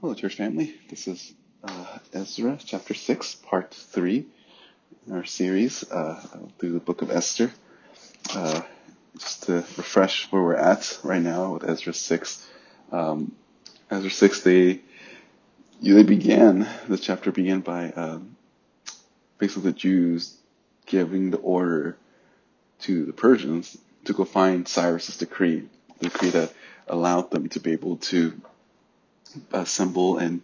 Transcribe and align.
Hello, 0.00 0.14
church 0.14 0.36
family. 0.36 0.74
This 0.88 1.06
is 1.06 1.34
uh, 1.62 1.98
Ezra 2.14 2.58
chapter 2.64 2.94
6, 2.94 3.34
part 3.34 3.74
3 3.74 4.24
in 5.06 5.12
our 5.12 5.26
series 5.26 5.84
uh, 5.90 6.26
through 6.58 6.72
the 6.72 6.80
book 6.80 7.02
of 7.02 7.10
Esther. 7.10 7.52
Uh, 8.34 8.62
just 9.18 9.42
to 9.42 9.56
refresh 9.76 10.32
where 10.32 10.40
we're 10.40 10.54
at 10.54 10.98
right 11.02 11.20
now 11.20 11.52
with 11.52 11.68
Ezra 11.68 11.92
6. 11.92 12.48
Um, 12.90 13.36
Ezra 13.90 14.10
6, 14.10 14.40
they, 14.40 14.80
they 15.82 16.02
began, 16.02 16.66
the 16.88 16.96
chapter 16.96 17.30
began 17.30 17.60
by 17.60 17.92
um, 17.92 18.36
basically 19.36 19.70
the 19.70 19.76
Jews 19.76 20.34
giving 20.86 21.30
the 21.30 21.36
order 21.36 21.98
to 22.80 23.04
the 23.04 23.12
Persians 23.12 23.76
to 24.06 24.14
go 24.14 24.24
find 24.24 24.66
Cyrus's 24.66 25.18
decree, 25.18 25.68
the 25.98 26.08
decree 26.08 26.30
that 26.30 26.54
allowed 26.88 27.30
them 27.30 27.50
to 27.50 27.60
be 27.60 27.72
able 27.72 27.98
to 27.98 28.40
assemble 29.52 30.18
and 30.18 30.42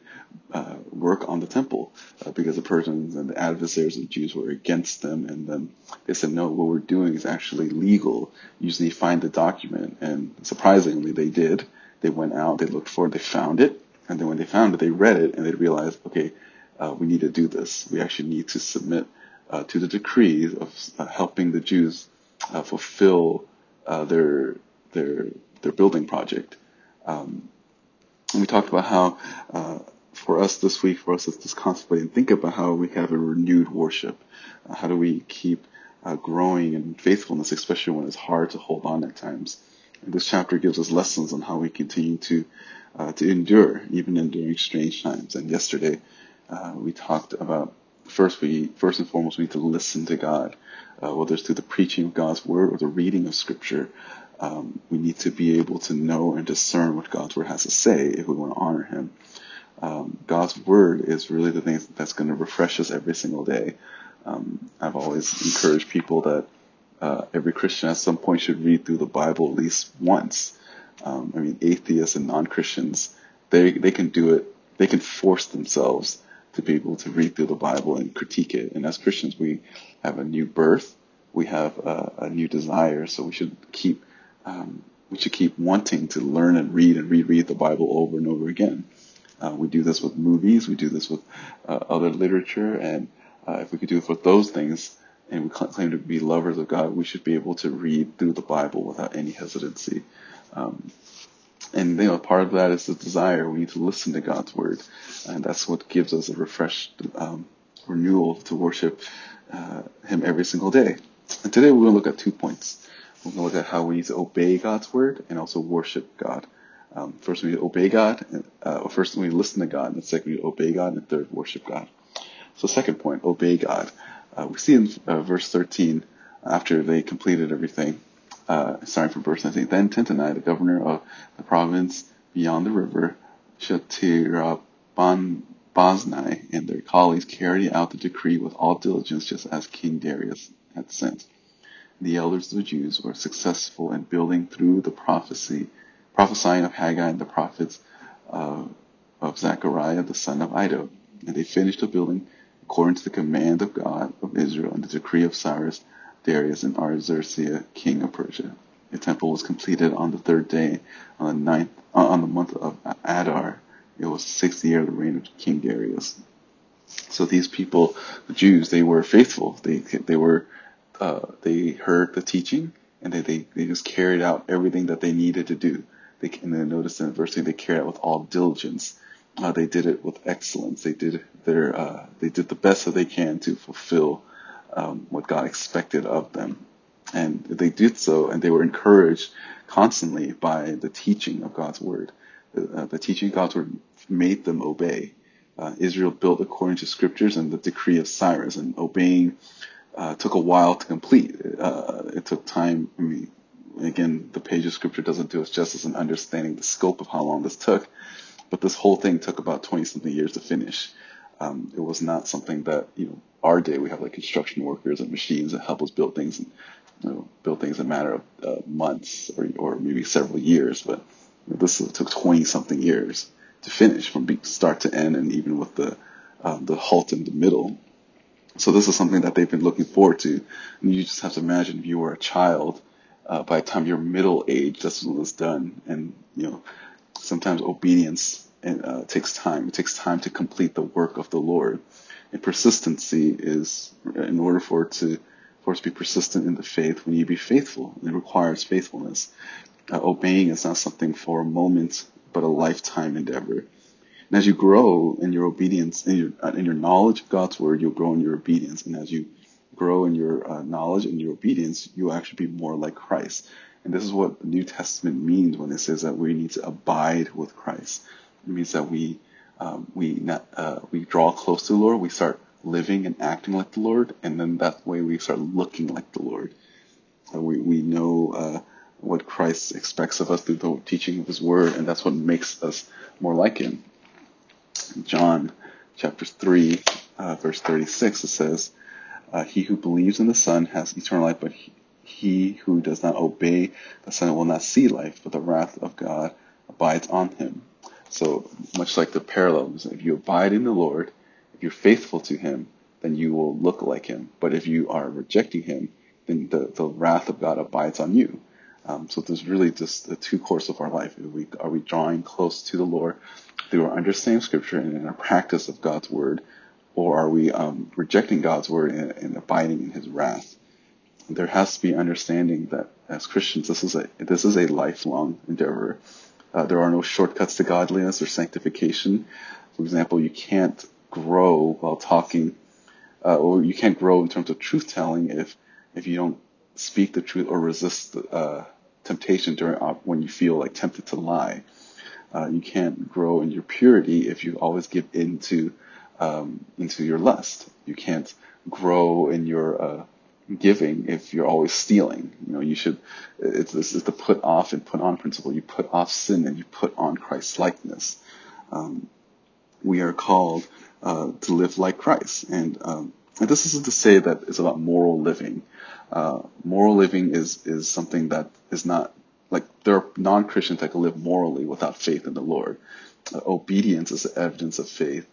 uh, 0.52 0.76
work 0.90 1.28
on 1.28 1.40
the 1.40 1.46
temple 1.46 1.92
uh, 2.24 2.30
because 2.30 2.56
the 2.56 2.62
Persians 2.62 3.16
and 3.16 3.30
the 3.30 3.38
adversaries 3.38 3.96
of 3.96 4.02
the 4.02 4.08
Jews 4.08 4.34
were 4.34 4.50
against 4.50 5.02
them. 5.02 5.28
And 5.28 5.46
then 5.46 5.72
they 6.06 6.14
said, 6.14 6.30
no, 6.30 6.48
what 6.48 6.68
we're 6.68 6.78
doing 6.78 7.14
is 7.14 7.26
actually 7.26 7.70
legal. 7.70 8.30
Usually 8.60 8.90
find 8.90 9.20
the 9.20 9.28
document. 9.28 9.98
And 10.00 10.34
surprisingly, 10.42 11.12
they 11.12 11.30
did. 11.30 11.66
They 12.00 12.10
went 12.10 12.34
out, 12.34 12.58
they 12.58 12.66
looked 12.66 12.88
for 12.88 13.06
it, 13.06 13.12
they 13.12 13.18
found 13.18 13.60
it. 13.60 13.80
And 14.08 14.20
then 14.20 14.28
when 14.28 14.36
they 14.36 14.44
found 14.44 14.74
it, 14.74 14.80
they 14.80 14.90
read 14.90 15.16
it 15.16 15.34
and 15.34 15.44
they 15.44 15.52
realized, 15.52 15.98
okay, 16.06 16.32
uh, 16.78 16.94
we 16.96 17.06
need 17.06 17.20
to 17.20 17.30
do 17.30 17.48
this. 17.48 17.88
We 17.90 18.00
actually 18.00 18.28
need 18.28 18.48
to 18.48 18.60
submit 18.60 19.06
uh, 19.50 19.64
to 19.64 19.78
the 19.78 19.88
decrees 19.88 20.54
of 20.54 20.90
uh, 20.98 21.06
helping 21.06 21.52
the 21.52 21.60
Jews 21.60 22.08
uh, 22.52 22.62
fulfill 22.62 23.44
their 23.86 24.56
their 24.92 25.28
their 25.62 25.72
building 25.72 26.06
project. 26.06 26.56
Um, 27.06 27.48
and 28.36 28.42
we 28.42 28.46
talked 28.46 28.68
about 28.68 28.84
how, 28.84 29.18
uh, 29.50 29.78
for 30.12 30.42
us 30.42 30.58
this 30.58 30.82
week, 30.82 30.98
for 30.98 31.14
us 31.14 31.24
to 31.24 31.40
just 31.40 31.56
contemplate 31.56 32.02
and 32.02 32.12
think 32.12 32.30
about 32.30 32.52
how 32.52 32.74
we 32.74 32.88
have 32.88 33.10
a 33.10 33.16
renewed 33.16 33.70
worship. 33.70 34.22
Uh, 34.68 34.74
how 34.74 34.88
do 34.88 34.96
we 34.96 35.20
keep 35.20 35.66
uh, 36.04 36.16
growing 36.16 36.74
in 36.74 36.94
faithfulness, 36.94 37.50
especially 37.52 37.94
when 37.94 38.06
it's 38.06 38.16
hard 38.16 38.50
to 38.50 38.58
hold 38.58 38.84
on 38.84 39.04
at 39.04 39.16
times? 39.16 39.56
And 40.02 40.12
this 40.12 40.26
chapter 40.28 40.58
gives 40.58 40.78
us 40.78 40.90
lessons 40.90 41.32
on 41.32 41.40
how 41.40 41.56
we 41.56 41.70
continue 41.70 42.18
to 42.18 42.44
uh, 42.98 43.12
to 43.12 43.30
endure, 43.30 43.82
even 43.90 44.16
in 44.18 44.30
during 44.30 44.56
strange 44.56 45.02
times. 45.02 45.34
And 45.34 45.50
yesterday, 45.50 46.00
uh, 46.50 46.72
we 46.76 46.92
talked 46.92 47.32
about 47.32 47.72
first 48.04 48.42
we 48.42 48.66
first 48.76 49.00
and 49.00 49.08
foremost 49.08 49.38
we 49.38 49.44
need 49.44 49.52
to 49.52 49.58
listen 49.58 50.04
to 50.06 50.16
God, 50.16 50.56
uh, 51.02 51.14
whether 51.14 51.34
it's 51.34 51.42
through 51.42 51.54
the 51.54 51.62
preaching 51.62 52.04
of 52.04 52.14
God's 52.14 52.44
word 52.44 52.72
or 52.72 52.76
the 52.76 52.86
reading 52.86 53.26
of 53.26 53.34
Scripture 53.34 53.88
um, 54.40 54.80
we 54.90 54.98
need 54.98 55.18
to 55.20 55.30
be 55.30 55.58
able 55.58 55.78
to 55.80 55.94
know 55.94 56.36
and 56.36 56.46
discern 56.46 56.96
what 56.96 57.10
God's 57.10 57.36
word 57.36 57.46
has 57.46 57.62
to 57.62 57.70
say 57.70 58.06
if 58.06 58.28
we 58.28 58.34
want 58.34 58.54
to 58.54 58.60
honor 58.60 58.82
Him. 58.82 59.10
Um, 59.80 60.18
God's 60.26 60.56
word 60.58 61.02
is 61.02 61.30
really 61.30 61.50
the 61.50 61.60
thing 61.60 61.80
that's 61.96 62.12
going 62.12 62.28
to 62.28 62.34
refresh 62.34 62.80
us 62.80 62.90
every 62.90 63.14
single 63.14 63.44
day. 63.44 63.76
Um, 64.24 64.70
I've 64.80 64.96
always 64.96 65.32
encouraged 65.44 65.88
people 65.88 66.22
that 66.22 66.46
uh, 67.00 67.26
every 67.34 67.52
Christian 67.52 67.90
at 67.90 67.96
some 67.96 68.16
point 68.16 68.40
should 68.40 68.64
read 68.64 68.84
through 68.84 68.96
the 68.98 69.06
Bible 69.06 69.50
at 69.50 69.56
least 69.56 69.90
once. 70.00 70.58
Um, 71.04 71.32
I 71.36 71.40
mean, 71.40 71.58
atheists 71.60 72.16
and 72.16 72.26
non-Christians, 72.26 73.14
they 73.50 73.72
they 73.72 73.90
can 73.90 74.08
do 74.08 74.34
it. 74.34 74.46
They 74.78 74.86
can 74.86 75.00
force 75.00 75.46
themselves 75.46 76.18
to 76.54 76.62
be 76.62 76.74
able 76.74 76.96
to 76.96 77.10
read 77.10 77.36
through 77.36 77.46
the 77.46 77.54
Bible 77.54 77.96
and 77.96 78.14
critique 78.14 78.54
it. 78.54 78.72
And 78.72 78.86
as 78.86 78.98
Christians, 78.98 79.38
we 79.38 79.60
have 80.02 80.18
a 80.18 80.24
new 80.24 80.46
birth. 80.46 80.96
We 81.32 81.46
have 81.46 81.78
a, 81.78 82.12
a 82.18 82.30
new 82.30 82.48
desire, 82.48 83.06
so 83.06 83.24
we 83.24 83.32
should 83.32 83.56
keep 83.72 84.02
um, 84.46 84.82
we 85.10 85.18
should 85.18 85.32
keep 85.32 85.58
wanting 85.58 86.08
to 86.08 86.20
learn 86.20 86.56
and 86.56 86.72
read 86.72 86.96
and 86.96 87.10
reread 87.10 87.46
the 87.46 87.54
Bible 87.54 87.88
over 87.90 88.16
and 88.16 88.26
over 88.26 88.48
again. 88.48 88.84
Uh, 89.40 89.54
we 89.54 89.68
do 89.68 89.82
this 89.82 90.00
with 90.00 90.16
movies, 90.16 90.66
we 90.66 90.74
do 90.74 90.88
this 90.88 91.10
with 91.10 91.20
uh, 91.68 91.78
other 91.88 92.10
literature, 92.10 92.74
and 92.74 93.08
uh, 93.46 93.58
if 93.60 93.70
we 93.70 93.78
could 93.78 93.88
do 93.88 93.98
it 93.98 94.08
with 94.08 94.24
those 94.24 94.50
things, 94.50 94.96
and 95.30 95.44
we 95.44 95.50
claim 95.50 95.90
to 95.90 95.98
be 95.98 96.20
lovers 96.20 96.56
of 96.56 96.68
God, 96.68 96.96
we 96.96 97.04
should 97.04 97.24
be 97.24 97.34
able 97.34 97.54
to 97.56 97.70
read 97.70 98.16
through 98.16 98.32
the 98.32 98.42
Bible 98.42 98.82
without 98.84 99.14
any 99.14 99.32
hesitancy. 99.32 100.02
Um, 100.54 100.90
and 101.74 101.98
you 101.98 102.06
know, 102.06 102.18
part 102.18 102.42
of 102.42 102.52
that 102.52 102.70
is 102.70 102.86
the 102.86 102.94
desire. 102.94 103.48
We 103.48 103.60
need 103.60 103.70
to 103.70 103.80
listen 103.80 104.14
to 104.14 104.20
God's 104.20 104.54
word, 104.54 104.80
and 105.28 105.44
that's 105.44 105.68
what 105.68 105.88
gives 105.88 106.14
us 106.14 106.28
a 106.28 106.34
refreshed 106.34 107.02
um, 107.16 107.46
renewal 107.86 108.36
to 108.36 108.54
worship 108.54 109.00
uh, 109.52 109.82
Him 110.06 110.22
every 110.24 110.44
single 110.44 110.70
day. 110.70 110.96
And 111.42 111.52
today 111.52 111.70
we're 111.72 111.90
going 111.90 111.92
to 111.92 111.96
look 111.96 112.06
at 112.06 112.18
two 112.18 112.32
points. 112.32 112.88
We're 113.26 113.32
going 113.32 113.50
to 113.50 113.56
look 113.56 113.64
at 113.64 113.68
how 113.68 113.82
we 113.82 113.96
need 113.96 114.04
to 114.04 114.14
obey 114.14 114.56
God's 114.56 114.94
word 114.94 115.24
and 115.28 115.36
also 115.36 115.58
worship 115.58 116.16
God. 116.16 116.46
Um, 116.94 117.14
first, 117.14 117.42
we 117.42 117.56
obey 117.56 117.88
God. 117.88 118.24
Uh, 118.62 118.88
first, 118.88 119.16
we 119.16 119.30
listen 119.30 119.58
to 119.60 119.66
God, 119.66 119.94
and 119.94 120.04
second, 120.04 120.30
we 120.30 120.40
obey 120.40 120.70
God, 120.70 120.92
and 120.92 121.08
third, 121.08 121.32
worship 121.32 121.66
God. 121.66 121.88
So, 122.54 122.68
second 122.68 123.00
point, 123.00 123.24
obey 123.24 123.56
God. 123.56 123.90
Uh, 124.36 124.46
we 124.48 124.58
see 124.58 124.74
in 124.74 124.88
uh, 125.08 125.22
verse 125.22 125.50
13, 125.50 126.04
after 126.44 126.84
they 126.84 127.02
completed 127.02 127.50
everything, 127.50 127.98
uh, 128.48 128.76
starting 128.84 129.12
from 129.12 129.24
verse 129.24 129.42
19, 129.42 129.66
then 129.66 129.88
Tattenai, 129.88 130.34
the 130.34 130.40
governor 130.40 130.86
of 130.86 131.02
the 131.36 131.42
province 131.42 132.04
beyond 132.32 132.64
the 132.64 132.70
river, 132.70 133.16
Shethar-bozenai, 133.58 136.52
and 136.52 136.68
their 136.68 136.80
colleagues 136.80 137.24
carried 137.24 137.72
out 137.72 137.90
the 137.90 137.96
decree 137.96 138.38
with 138.38 138.54
all 138.54 138.76
diligence, 138.76 139.26
just 139.26 139.46
as 139.46 139.66
King 139.66 139.98
Darius 139.98 140.48
had 140.76 140.92
sent 140.92 141.26
the 142.00 142.16
elders 142.16 142.52
of 142.52 142.58
the 142.58 142.64
Jews 142.64 143.00
were 143.00 143.14
successful 143.14 143.92
in 143.92 144.02
building 144.02 144.46
through 144.48 144.82
the 144.82 144.90
prophecy, 144.90 145.68
prophesying 146.14 146.64
of 146.64 146.74
Haggai 146.74 147.10
and 147.10 147.18
the 147.18 147.24
prophets 147.26 147.80
of 149.20 149.38
Zechariah 149.38 150.02
the 150.02 150.14
son 150.14 150.42
of 150.42 150.52
Iddo. 150.56 150.90
And 151.26 151.36
they 151.36 151.44
finished 151.44 151.80
the 151.80 151.86
building 151.86 152.26
according 152.62 152.96
to 152.96 153.04
the 153.04 153.10
command 153.10 153.62
of 153.62 153.74
God 153.74 154.12
of 154.22 154.36
Israel 154.36 154.74
and 154.74 154.84
the 154.84 154.88
decree 154.88 155.24
of 155.24 155.34
Cyrus, 155.34 155.84
Darius, 156.24 156.64
and 156.64 156.76
Artaxerxes, 156.76 157.64
king 157.74 158.02
of 158.02 158.12
Persia. 158.12 158.54
The 158.90 158.98
temple 158.98 159.30
was 159.32 159.42
completed 159.42 159.92
on 159.94 160.10
the 160.12 160.18
third 160.18 160.48
day, 160.48 160.80
on 161.18 161.26
the 161.44 161.44
ninth, 161.52 161.70
uh, 161.94 162.06
on 162.06 162.20
the 162.20 162.26
month 162.26 162.54
of 162.56 162.76
Adar. 163.04 163.60
It 163.98 164.06
was 164.06 164.24
the 164.24 164.30
sixth 164.30 164.64
year 164.64 164.80
of 164.80 164.86
the 164.86 164.92
reign 164.92 165.16
of 165.16 165.24
King 165.38 165.60
Darius. 165.60 166.20
So 166.86 167.24
these 167.26 167.48
people, 167.48 167.96
the 168.28 168.34
Jews, 168.34 168.70
they 168.70 168.82
were 168.82 169.02
faithful. 169.02 169.58
They 169.62 169.78
they 169.78 170.16
were 170.16 170.46
uh, 171.00 171.20
they 171.42 171.70
heard 171.70 172.14
the 172.14 172.22
teaching 172.22 172.72
and 173.02 173.12
they, 173.12 173.20
they, 173.20 173.46
they 173.54 173.66
just 173.66 173.84
carried 173.84 174.22
out 174.22 174.44
everything 174.48 174.86
that 174.86 175.00
they 175.00 175.12
needed 175.12 175.48
to 175.48 175.54
do. 175.54 175.84
They, 176.20 176.30
and 176.42 176.52
then 176.52 176.68
notice 176.68 177.00
in 177.00 177.12
verse 177.12 177.34
2, 177.34 177.42
they 177.42 177.52
carried 177.52 177.80
out 177.80 177.86
with 177.86 177.98
all 177.98 178.24
diligence. 178.24 178.98
Uh, 179.36 179.52
they 179.52 179.66
did 179.66 179.86
it 179.86 180.04
with 180.04 180.18
excellence. 180.26 180.82
They 180.82 180.94
did 180.94 181.24
their, 181.44 181.76
uh, 181.78 182.06
they 182.20 182.30
did 182.30 182.48
the 182.48 182.54
best 182.54 182.86
that 182.86 182.94
they 182.94 183.04
can 183.04 183.38
to 183.40 183.54
fulfill 183.54 184.22
um, 184.72 185.06
what 185.10 185.26
God 185.26 185.46
expected 185.46 186.06
of 186.06 186.32
them. 186.32 186.64
And 187.14 187.44
they 187.44 187.70
did 187.70 187.98
so, 187.98 188.28
and 188.30 188.42
they 188.42 188.50
were 188.50 188.62
encouraged 188.62 189.30
constantly 189.66 190.32
by 190.32 190.72
the 190.72 190.88
teaching 190.88 191.42
of 191.42 191.54
God's 191.54 191.80
word. 191.80 192.12
Uh, 192.56 192.86
the 192.86 192.98
teaching 192.98 193.28
of 193.28 193.34
God's 193.34 193.54
word 193.54 193.76
made 194.08 194.44
them 194.44 194.62
obey. 194.62 195.12
Uh, 195.58 195.74
Israel 195.78 196.10
built 196.10 196.40
according 196.40 196.78
to 196.78 196.86
scriptures 196.86 197.36
and 197.36 197.50
the 197.50 197.56
decree 197.56 197.98
of 197.98 198.08
Cyrus, 198.08 198.56
and 198.56 198.76
obeying 198.76 199.36
uh, 199.96 200.14
took 200.14 200.34
a 200.34 200.38
while 200.38 200.74
to 200.74 200.86
complete. 200.86 201.36
Uh, 201.58 202.02
it 202.14 202.24
took 202.26 202.44
time. 202.44 202.90
I 202.98 203.02
mean, 203.02 203.30
again, 203.80 204.30
the 204.32 204.40
page 204.40 204.66
of 204.66 204.72
scripture 204.72 205.02
doesn't 205.02 205.30
do 205.30 205.42
us 205.42 205.50
justice 205.50 205.84
in 205.84 205.96
understanding 205.96 206.56
the 206.56 206.62
scope 206.62 207.00
of 207.00 207.08
how 207.08 207.22
long 207.22 207.42
this 207.42 207.56
took, 207.56 207.88
but 208.50 208.60
this 208.60 208.74
whole 208.74 208.96
thing 208.96 209.18
took 209.18 209.38
about 209.38 209.62
20 209.62 209.84
something 209.84 210.12
years 210.12 210.32
to 210.32 210.40
finish. 210.40 210.90
Um, 211.40 211.72
it 211.76 211.80
was 211.80 212.00
not 212.00 212.28
something 212.28 212.62
that, 212.64 212.88
you 212.94 213.06
know, 213.06 213.20
our 213.42 213.60
day 213.60 213.78
we 213.78 213.90
have 213.90 214.00
like 214.00 214.14
construction 214.14 214.64
workers 214.64 215.00
and 215.00 215.10
machines 215.10 215.52
that 215.52 215.62
help 215.62 215.82
us 215.82 215.90
build 215.90 216.14
things 216.14 216.38
and, 216.38 216.50
you 217.02 217.10
know, 217.10 217.28
build 217.42 217.60
things 217.60 217.78
in 217.78 217.86
a 217.86 217.88
matter 217.88 218.14
of 218.14 218.22
uh, 218.42 218.62
months 218.66 219.30
or, 219.36 219.48
or 219.56 219.76
maybe 219.76 220.02
several 220.02 220.38
years, 220.38 220.82
but 220.82 220.98
you 221.46 221.54
know, 221.54 221.56
this 221.56 221.78
took 221.78 222.10
20 222.10 222.44
something 222.44 222.80
years 222.80 223.30
to 223.62 223.70
finish 223.70 224.08
from 224.08 224.26
start 224.42 224.80
to 224.80 224.94
end 224.94 225.16
and 225.16 225.32
even 225.32 225.58
with 225.58 225.74
the, 225.74 225.96
um, 226.42 226.64
the 226.64 226.76
halt 226.76 227.12
in 227.12 227.24
the 227.24 227.30
middle 227.32 227.78
so 228.58 228.72
this 228.72 228.88
is 228.88 228.96
something 228.96 229.22
that 229.22 229.34
they've 229.34 229.50
been 229.50 229.62
looking 229.62 229.84
forward 229.84 230.20
to. 230.20 230.40
And 230.80 230.94
you 230.94 231.02
just 231.02 231.20
have 231.20 231.34
to 231.34 231.40
imagine 231.40 231.78
if 231.78 231.86
you 231.86 231.98
were 231.98 232.12
a 232.12 232.18
child, 232.18 232.80
uh, 233.26 233.42
by 233.42 233.60
the 233.60 233.66
time 233.66 233.86
you're 233.86 233.98
middle 233.98 234.44
age, 234.48 234.80
that's 234.80 235.04
when 235.04 235.20
it's 235.20 235.32
done. 235.32 235.80
And, 235.86 236.14
you 236.36 236.44
know, 236.44 236.62
sometimes 237.18 237.60
obedience 237.60 238.46
uh, 238.64 239.04
takes 239.04 239.34
time. 239.34 239.68
It 239.68 239.74
takes 239.74 239.96
time 239.96 240.20
to 240.20 240.30
complete 240.30 240.74
the 240.74 240.82
work 240.82 241.18
of 241.18 241.30
the 241.30 241.38
Lord. 241.38 241.80
And 242.32 242.42
persistency 242.42 243.30
is, 243.38 243.92
in 244.14 244.40
order 244.40 244.60
for 244.60 244.82
it 244.82 244.92
to, 244.92 245.18
for 245.62 245.72
us 245.72 245.80
to 245.80 245.90
be 245.90 245.94
persistent 245.94 246.46
in 246.46 246.54
the 246.54 246.62
faith, 246.62 247.06
need 247.06 247.20
to 247.20 247.26
be 247.26 247.36
faithful. 247.36 247.94
It 248.04 248.12
requires 248.12 248.64
faithfulness. 248.64 249.32
Uh, 249.90 250.00
obeying 250.02 250.48
is 250.48 250.64
not 250.64 250.76
something 250.76 251.14
for 251.14 251.40
a 251.40 251.44
moment, 251.44 252.04
but 252.32 252.42
a 252.42 252.48
lifetime 252.48 253.16
endeavor. 253.16 253.66
And 254.28 254.38
as 254.38 254.46
you 254.46 254.54
grow 254.54 255.16
in 255.20 255.32
your 255.32 255.44
obedience, 255.44 256.06
in 256.06 256.16
your, 256.16 256.32
uh, 256.42 256.52
in 256.56 256.64
your 256.64 256.74
knowledge 256.74 257.22
of 257.22 257.28
God's 257.28 257.60
word, 257.60 257.80
you'll 257.80 257.92
grow 257.92 258.12
in 258.12 258.20
your 258.20 258.34
obedience. 258.34 258.84
And 258.84 258.96
as 258.96 259.10
you 259.10 259.26
grow 259.76 260.04
in 260.04 260.14
your 260.14 260.50
uh, 260.50 260.62
knowledge 260.62 261.04
and 261.04 261.20
your 261.20 261.32
obedience, 261.32 261.88
you'll 261.94 262.12
actually 262.12 262.46
be 262.46 262.52
more 262.52 262.74
like 262.74 262.94
Christ. 262.94 263.48
And 263.84 263.94
this 263.94 264.02
is 264.02 264.12
what 264.12 264.40
the 264.40 264.46
New 264.48 264.64
Testament 264.64 265.22
means 265.22 265.56
when 265.56 265.70
it 265.70 265.78
says 265.78 266.02
that 266.02 266.16
we 266.16 266.34
need 266.34 266.50
to 266.52 266.66
abide 266.66 267.32
with 267.34 267.54
Christ. 267.54 268.02
It 268.44 268.52
means 268.52 268.72
that 268.72 268.90
we 268.90 269.20
um, 269.58 269.90
we 269.94 270.14
not, 270.14 270.46
uh, 270.54 270.80
we 270.90 271.04
draw 271.04 271.32
close 271.32 271.66
to 271.68 271.72
the 271.72 271.78
Lord, 271.78 272.00
we 272.00 272.10
start 272.10 272.38
living 272.62 273.06
and 273.06 273.20
acting 273.22 273.54
like 273.54 273.70
the 273.72 273.80
Lord, 273.80 274.14
and 274.22 274.38
then 274.38 274.58
that 274.58 274.86
way 274.86 275.00
we 275.00 275.18
start 275.18 275.38
looking 275.38 275.86
like 275.86 276.12
the 276.12 276.22
Lord. 276.22 276.52
Uh, 277.34 277.40
we 277.40 277.58
we 277.58 277.80
know 277.80 278.32
uh, 278.36 278.60
what 279.00 279.26
Christ 279.26 279.74
expects 279.74 280.20
of 280.20 280.30
us 280.30 280.42
through 280.42 280.56
the 280.56 280.80
teaching 280.84 281.20
of 281.20 281.26
His 281.26 281.40
Word, 281.40 281.74
and 281.74 281.86
that's 281.86 282.04
what 282.04 282.14
makes 282.14 282.62
us 282.62 282.90
more 283.20 283.34
like 283.34 283.58
Him. 283.58 283.82
John 285.04 285.52
chapter 285.96 286.24
three, 286.24 286.82
uh, 287.18 287.36
verse 287.36 287.60
thirty-six, 287.60 288.24
it 288.24 288.28
says, 288.28 288.72
uh, 289.32 289.44
"He 289.44 289.62
who 289.62 289.76
believes 289.76 290.20
in 290.20 290.26
the 290.26 290.34
Son 290.34 290.66
has 290.66 290.96
eternal 290.96 291.24
life, 291.24 291.40
but 291.40 291.52
he, 291.52 291.72
he 292.04 292.52
who 292.64 292.80
does 292.80 293.02
not 293.02 293.16
obey 293.16 293.72
the 294.04 294.12
Son 294.12 294.34
will 294.34 294.44
not 294.44 294.62
see 294.62 294.88
life, 294.88 295.20
but 295.22 295.32
the 295.32 295.40
wrath 295.40 295.78
of 295.82 295.96
God 295.96 296.34
abides 296.68 297.08
on 297.08 297.30
him." 297.30 297.62
So 298.08 298.48
much 298.78 298.96
like 298.96 299.12
the 299.12 299.20
parallels, 299.20 299.86
if 299.86 300.02
you 300.02 300.14
abide 300.14 300.52
in 300.52 300.64
the 300.64 300.70
Lord, 300.70 301.10
if 301.54 301.62
you're 301.62 301.72
faithful 301.72 302.20
to 302.20 302.36
Him, 302.36 302.68
then 303.00 303.16
you 303.16 303.32
will 303.34 303.56
look 303.56 303.82
like 303.82 304.06
Him. 304.06 304.30
But 304.40 304.54
if 304.54 304.66
you 304.66 304.88
are 304.88 305.08
rejecting 305.08 305.62
Him, 305.62 305.92
then 306.26 306.48
the, 306.48 306.70
the 306.74 306.84
wrath 306.84 307.28
of 307.28 307.40
God 307.40 307.58
abides 307.58 308.00
on 308.00 308.14
you. 308.14 308.40
Um, 308.86 309.08
so 309.08 309.20
there's 309.20 309.44
really 309.44 309.72
just 309.72 310.08
the 310.08 310.16
two 310.16 310.38
courses 310.38 310.70
of 310.70 310.80
our 310.80 310.90
life. 310.90 311.18
Are 311.18 311.28
we, 311.28 311.46
are 311.58 311.70
we 311.70 311.80
drawing 311.80 312.22
close 312.22 312.62
to 312.64 312.76
the 312.76 312.84
Lord 312.84 313.16
through 313.70 313.86
our 313.86 313.96
understanding 313.96 314.38
of 314.38 314.44
Scripture 314.44 314.78
and 314.78 314.96
in 314.96 315.06
our 315.06 315.12
practice 315.12 315.68
of 315.68 315.80
God's 315.80 316.08
Word, 316.08 316.40
or 316.94 317.18
are 317.18 317.28
we 317.28 317.50
um, 317.50 317.90
rejecting 317.96 318.42
God's 318.42 318.70
Word 318.70 318.92
and, 318.92 319.10
and 319.12 319.36
abiding 319.36 319.82
in 319.82 319.90
His 319.90 320.08
wrath? 320.08 320.54
There 321.28 321.48
has 321.48 321.76
to 321.76 321.82
be 321.82 321.94
understanding 321.94 322.66
that 322.66 322.88
as 323.08 323.26
Christians, 323.26 323.68
this 323.68 323.82
is 323.82 323.96
a 323.96 324.08
this 324.18 324.44
is 324.44 324.56
a 324.56 324.66
lifelong 324.66 325.40
endeavor. 325.48 325.98
Uh, 326.54 326.64
there 326.64 326.80
are 326.80 326.90
no 326.90 327.02
shortcuts 327.02 327.56
to 327.56 327.64
godliness 327.64 328.22
or 328.22 328.26
sanctification. 328.26 329.26
For 329.76 329.82
example, 329.82 330.20
you 330.20 330.30
can't 330.30 330.84
grow 331.10 331.76
while 331.80 331.96
talking, 331.96 332.54
uh, 333.24 333.36
or 333.36 333.62
you 333.62 333.74
can't 333.74 333.98
grow 333.98 334.22
in 334.22 334.28
terms 334.28 334.50
of 334.50 334.60
truth 334.60 334.86
telling 334.86 335.30
if 335.30 335.56
if 335.94 336.06
you 336.06 336.14
don't 336.14 336.38
speak 336.76 337.12
the 337.12 337.22
truth 337.22 337.48
or 337.48 337.58
resist 337.58 338.16
uh, 338.30 338.64
temptation 339.06 339.54
during 339.54 339.76
uh, 339.76 339.94
when 340.04 340.22
you 340.22 340.28
feel 340.28 340.56
like 340.56 340.74
tempted 340.74 341.06
to 341.06 341.16
lie. 341.16 341.62
Uh, 342.34 342.48
you 342.48 342.60
can't 342.60 343.10
grow 343.10 343.40
in 343.40 343.50
your 343.50 343.62
purity 343.62 344.28
if 344.28 344.44
you 344.44 344.56
always 344.56 344.88
give 344.88 345.06
into 345.12 345.72
um, 346.18 346.64
into 346.78 347.04
your 347.04 347.18
lust. 347.18 347.68
You 347.86 347.94
can't 347.94 348.32
grow 348.68 349.30
in 349.30 349.46
your 349.46 349.82
uh, 349.82 350.04
giving 350.58 351.06
if 351.08 351.32
you're 351.32 351.46
always 351.46 351.72
stealing. 351.72 352.32
You 352.46 352.52
know, 352.54 352.60
you 352.60 352.74
should. 352.74 352.98
It's 353.38 353.72
this 353.72 353.94
is 353.94 354.02
the 354.02 354.12
put 354.12 354.42
off 354.42 354.72
and 354.72 354.84
put 354.84 355.00
on 355.00 355.16
principle. 355.16 355.52
You 355.52 355.62
put 355.62 355.88
off 355.92 356.10
sin 356.10 356.46
and 356.46 356.58
you 356.58 356.64
put 356.64 356.94
on 356.96 357.16
Christ's 357.16 357.58
likeness. 357.58 358.18
Um, 358.72 359.08
we 359.82 360.00
are 360.00 360.12
called 360.12 360.66
uh, 361.02 361.30
to 361.42 361.52
live 361.52 361.78
like 361.78 361.98
Christ, 361.98 362.44
and, 362.50 362.78
um, 362.82 363.12
and 363.40 363.48
this 363.48 363.66
isn't 363.66 363.84
to 363.84 363.90
say 363.90 364.18
that 364.18 364.42
it's 364.48 364.58
about 364.58 364.80
moral 364.80 365.20
living. 365.20 365.62
Uh, 366.10 366.42
moral 366.64 366.96
living 366.96 367.34
is 367.34 367.66
is 367.66 367.88
something 367.88 368.30
that 368.30 368.50
is 368.70 368.86
not 368.86 369.12
like 369.50 369.64
there 369.84 369.96
are 369.96 370.06
non-Christians 370.16 370.80
that 370.80 370.92
can 370.92 371.02
live 371.02 371.16
morally 371.16 371.64
without 371.64 371.96
faith 371.96 372.26
in 372.26 372.34
the 372.34 372.40
Lord. 372.40 372.78
Uh, 373.34 373.40
obedience 373.46 374.10
is 374.10 374.26
evidence 374.36 374.78
of 374.78 374.88
faith. 374.88 375.26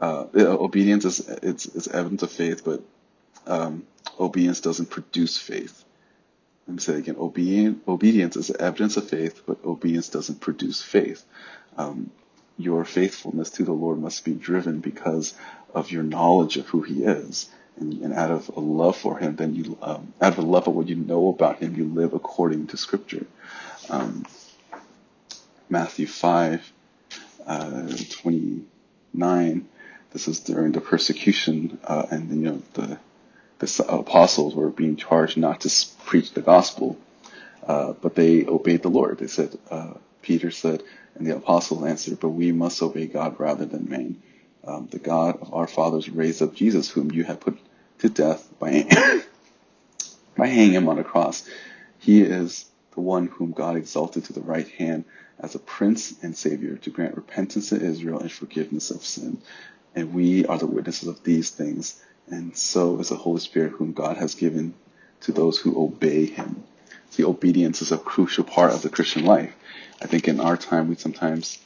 Uh, 0.00 0.26
obedience 0.34 1.04
is 1.04 1.28
it's, 1.42 1.66
it's 1.66 1.88
evidence 1.88 2.22
of 2.22 2.30
faith, 2.30 2.64
but 2.64 2.82
um, 3.46 3.86
obedience 4.18 4.60
doesn't 4.60 4.90
produce 4.90 5.36
faith. 5.36 5.84
Let 6.66 6.74
me 6.74 6.80
say 6.80 6.94
again. 6.98 7.16
Obedience 7.18 8.36
is 8.36 8.50
evidence 8.50 8.96
of 8.96 9.08
faith, 9.08 9.42
but 9.46 9.64
obedience 9.64 10.08
doesn't 10.08 10.40
produce 10.40 10.80
faith. 10.80 11.24
Um, 11.76 12.10
your 12.56 12.84
faithfulness 12.84 13.50
to 13.52 13.64
the 13.64 13.72
Lord 13.72 13.98
must 13.98 14.24
be 14.24 14.34
driven 14.34 14.80
because 14.80 15.34
of 15.74 15.90
your 15.90 16.02
knowledge 16.02 16.56
of 16.56 16.66
who 16.66 16.82
He 16.82 17.04
is 17.04 17.48
and, 17.80 18.00
and 18.02 18.12
out 18.12 18.30
of 18.30 18.48
a 18.50 18.60
love 18.60 18.96
for 18.96 19.18
him, 19.18 19.36
then 19.36 19.54
you, 19.54 19.76
um, 19.82 20.12
out 20.20 20.32
of 20.34 20.38
a 20.38 20.46
love 20.46 20.68
of 20.68 20.74
what 20.74 20.88
you 20.88 20.96
know 20.96 21.28
about 21.28 21.58
him, 21.58 21.74
you 21.74 21.84
live 21.84 22.12
according 22.12 22.68
to 22.68 22.76
scripture. 22.76 23.26
Um, 23.88 24.26
Matthew 25.68 26.06
5, 26.06 26.72
uh, 27.46 27.88
29, 28.10 29.68
this 30.12 30.28
is 30.28 30.40
during 30.40 30.72
the 30.72 30.80
persecution, 30.80 31.78
uh, 31.84 32.06
and, 32.10 32.30
you 32.30 32.36
know, 32.36 32.62
the, 32.74 32.98
the 33.58 33.84
apostles 33.88 34.54
were 34.54 34.70
being 34.70 34.96
charged 34.96 35.36
not 35.36 35.62
to 35.62 35.70
preach 36.04 36.32
the 36.32 36.42
gospel, 36.42 36.98
uh, 37.66 37.92
but 37.92 38.14
they 38.14 38.46
obeyed 38.46 38.82
the 38.82 38.88
Lord. 38.88 39.18
They 39.18 39.26
said, 39.26 39.58
uh, 39.70 39.94
Peter 40.22 40.50
said, 40.50 40.82
and 41.14 41.26
the 41.26 41.36
apostles 41.36 41.84
answered, 41.84 42.20
but 42.20 42.30
we 42.30 42.52
must 42.52 42.82
obey 42.82 43.06
God 43.06 43.38
rather 43.40 43.64
than 43.64 43.88
man. 43.88 44.22
Um, 44.64 44.88
the 44.90 44.98
God 44.98 45.38
of 45.40 45.54
our 45.54 45.66
fathers 45.66 46.08
raised 46.08 46.42
up 46.42 46.54
Jesus, 46.54 46.90
whom 46.90 47.10
you 47.10 47.24
have 47.24 47.40
put 47.40 47.58
to 48.00 48.08
death 48.08 48.48
by, 48.58 48.86
by 50.36 50.46
hanging 50.46 50.72
him 50.72 50.88
on 50.88 50.98
a 50.98 51.04
cross. 51.04 51.48
He 51.98 52.22
is 52.22 52.66
the 52.94 53.00
one 53.00 53.26
whom 53.26 53.52
God 53.52 53.76
exalted 53.76 54.24
to 54.26 54.32
the 54.32 54.40
right 54.40 54.68
hand 54.68 55.04
as 55.38 55.54
a 55.54 55.58
prince 55.58 56.14
and 56.22 56.36
savior 56.36 56.76
to 56.76 56.90
grant 56.90 57.16
repentance 57.16 57.70
to 57.70 57.80
Israel 57.80 58.20
and 58.20 58.30
forgiveness 58.30 58.90
of 58.90 59.04
sin. 59.04 59.40
And 59.94 60.14
we 60.14 60.46
are 60.46 60.58
the 60.58 60.66
witnesses 60.66 61.08
of 61.08 61.22
these 61.24 61.50
things. 61.50 62.00
And 62.28 62.56
so 62.56 62.98
is 63.00 63.08
the 63.08 63.16
Holy 63.16 63.40
Spirit 63.40 63.72
whom 63.72 63.92
God 63.92 64.16
has 64.18 64.34
given 64.34 64.74
to 65.22 65.32
those 65.32 65.58
who 65.58 65.82
obey 65.82 66.26
him. 66.26 66.64
The 67.16 67.24
obedience 67.24 67.82
is 67.82 67.92
a 67.92 67.98
crucial 67.98 68.44
part 68.44 68.72
of 68.72 68.82
the 68.82 68.88
Christian 68.88 69.24
life. 69.24 69.52
I 70.00 70.06
think 70.06 70.28
in 70.28 70.40
our 70.40 70.56
time, 70.56 70.88
we 70.88 70.94
sometimes, 70.94 71.58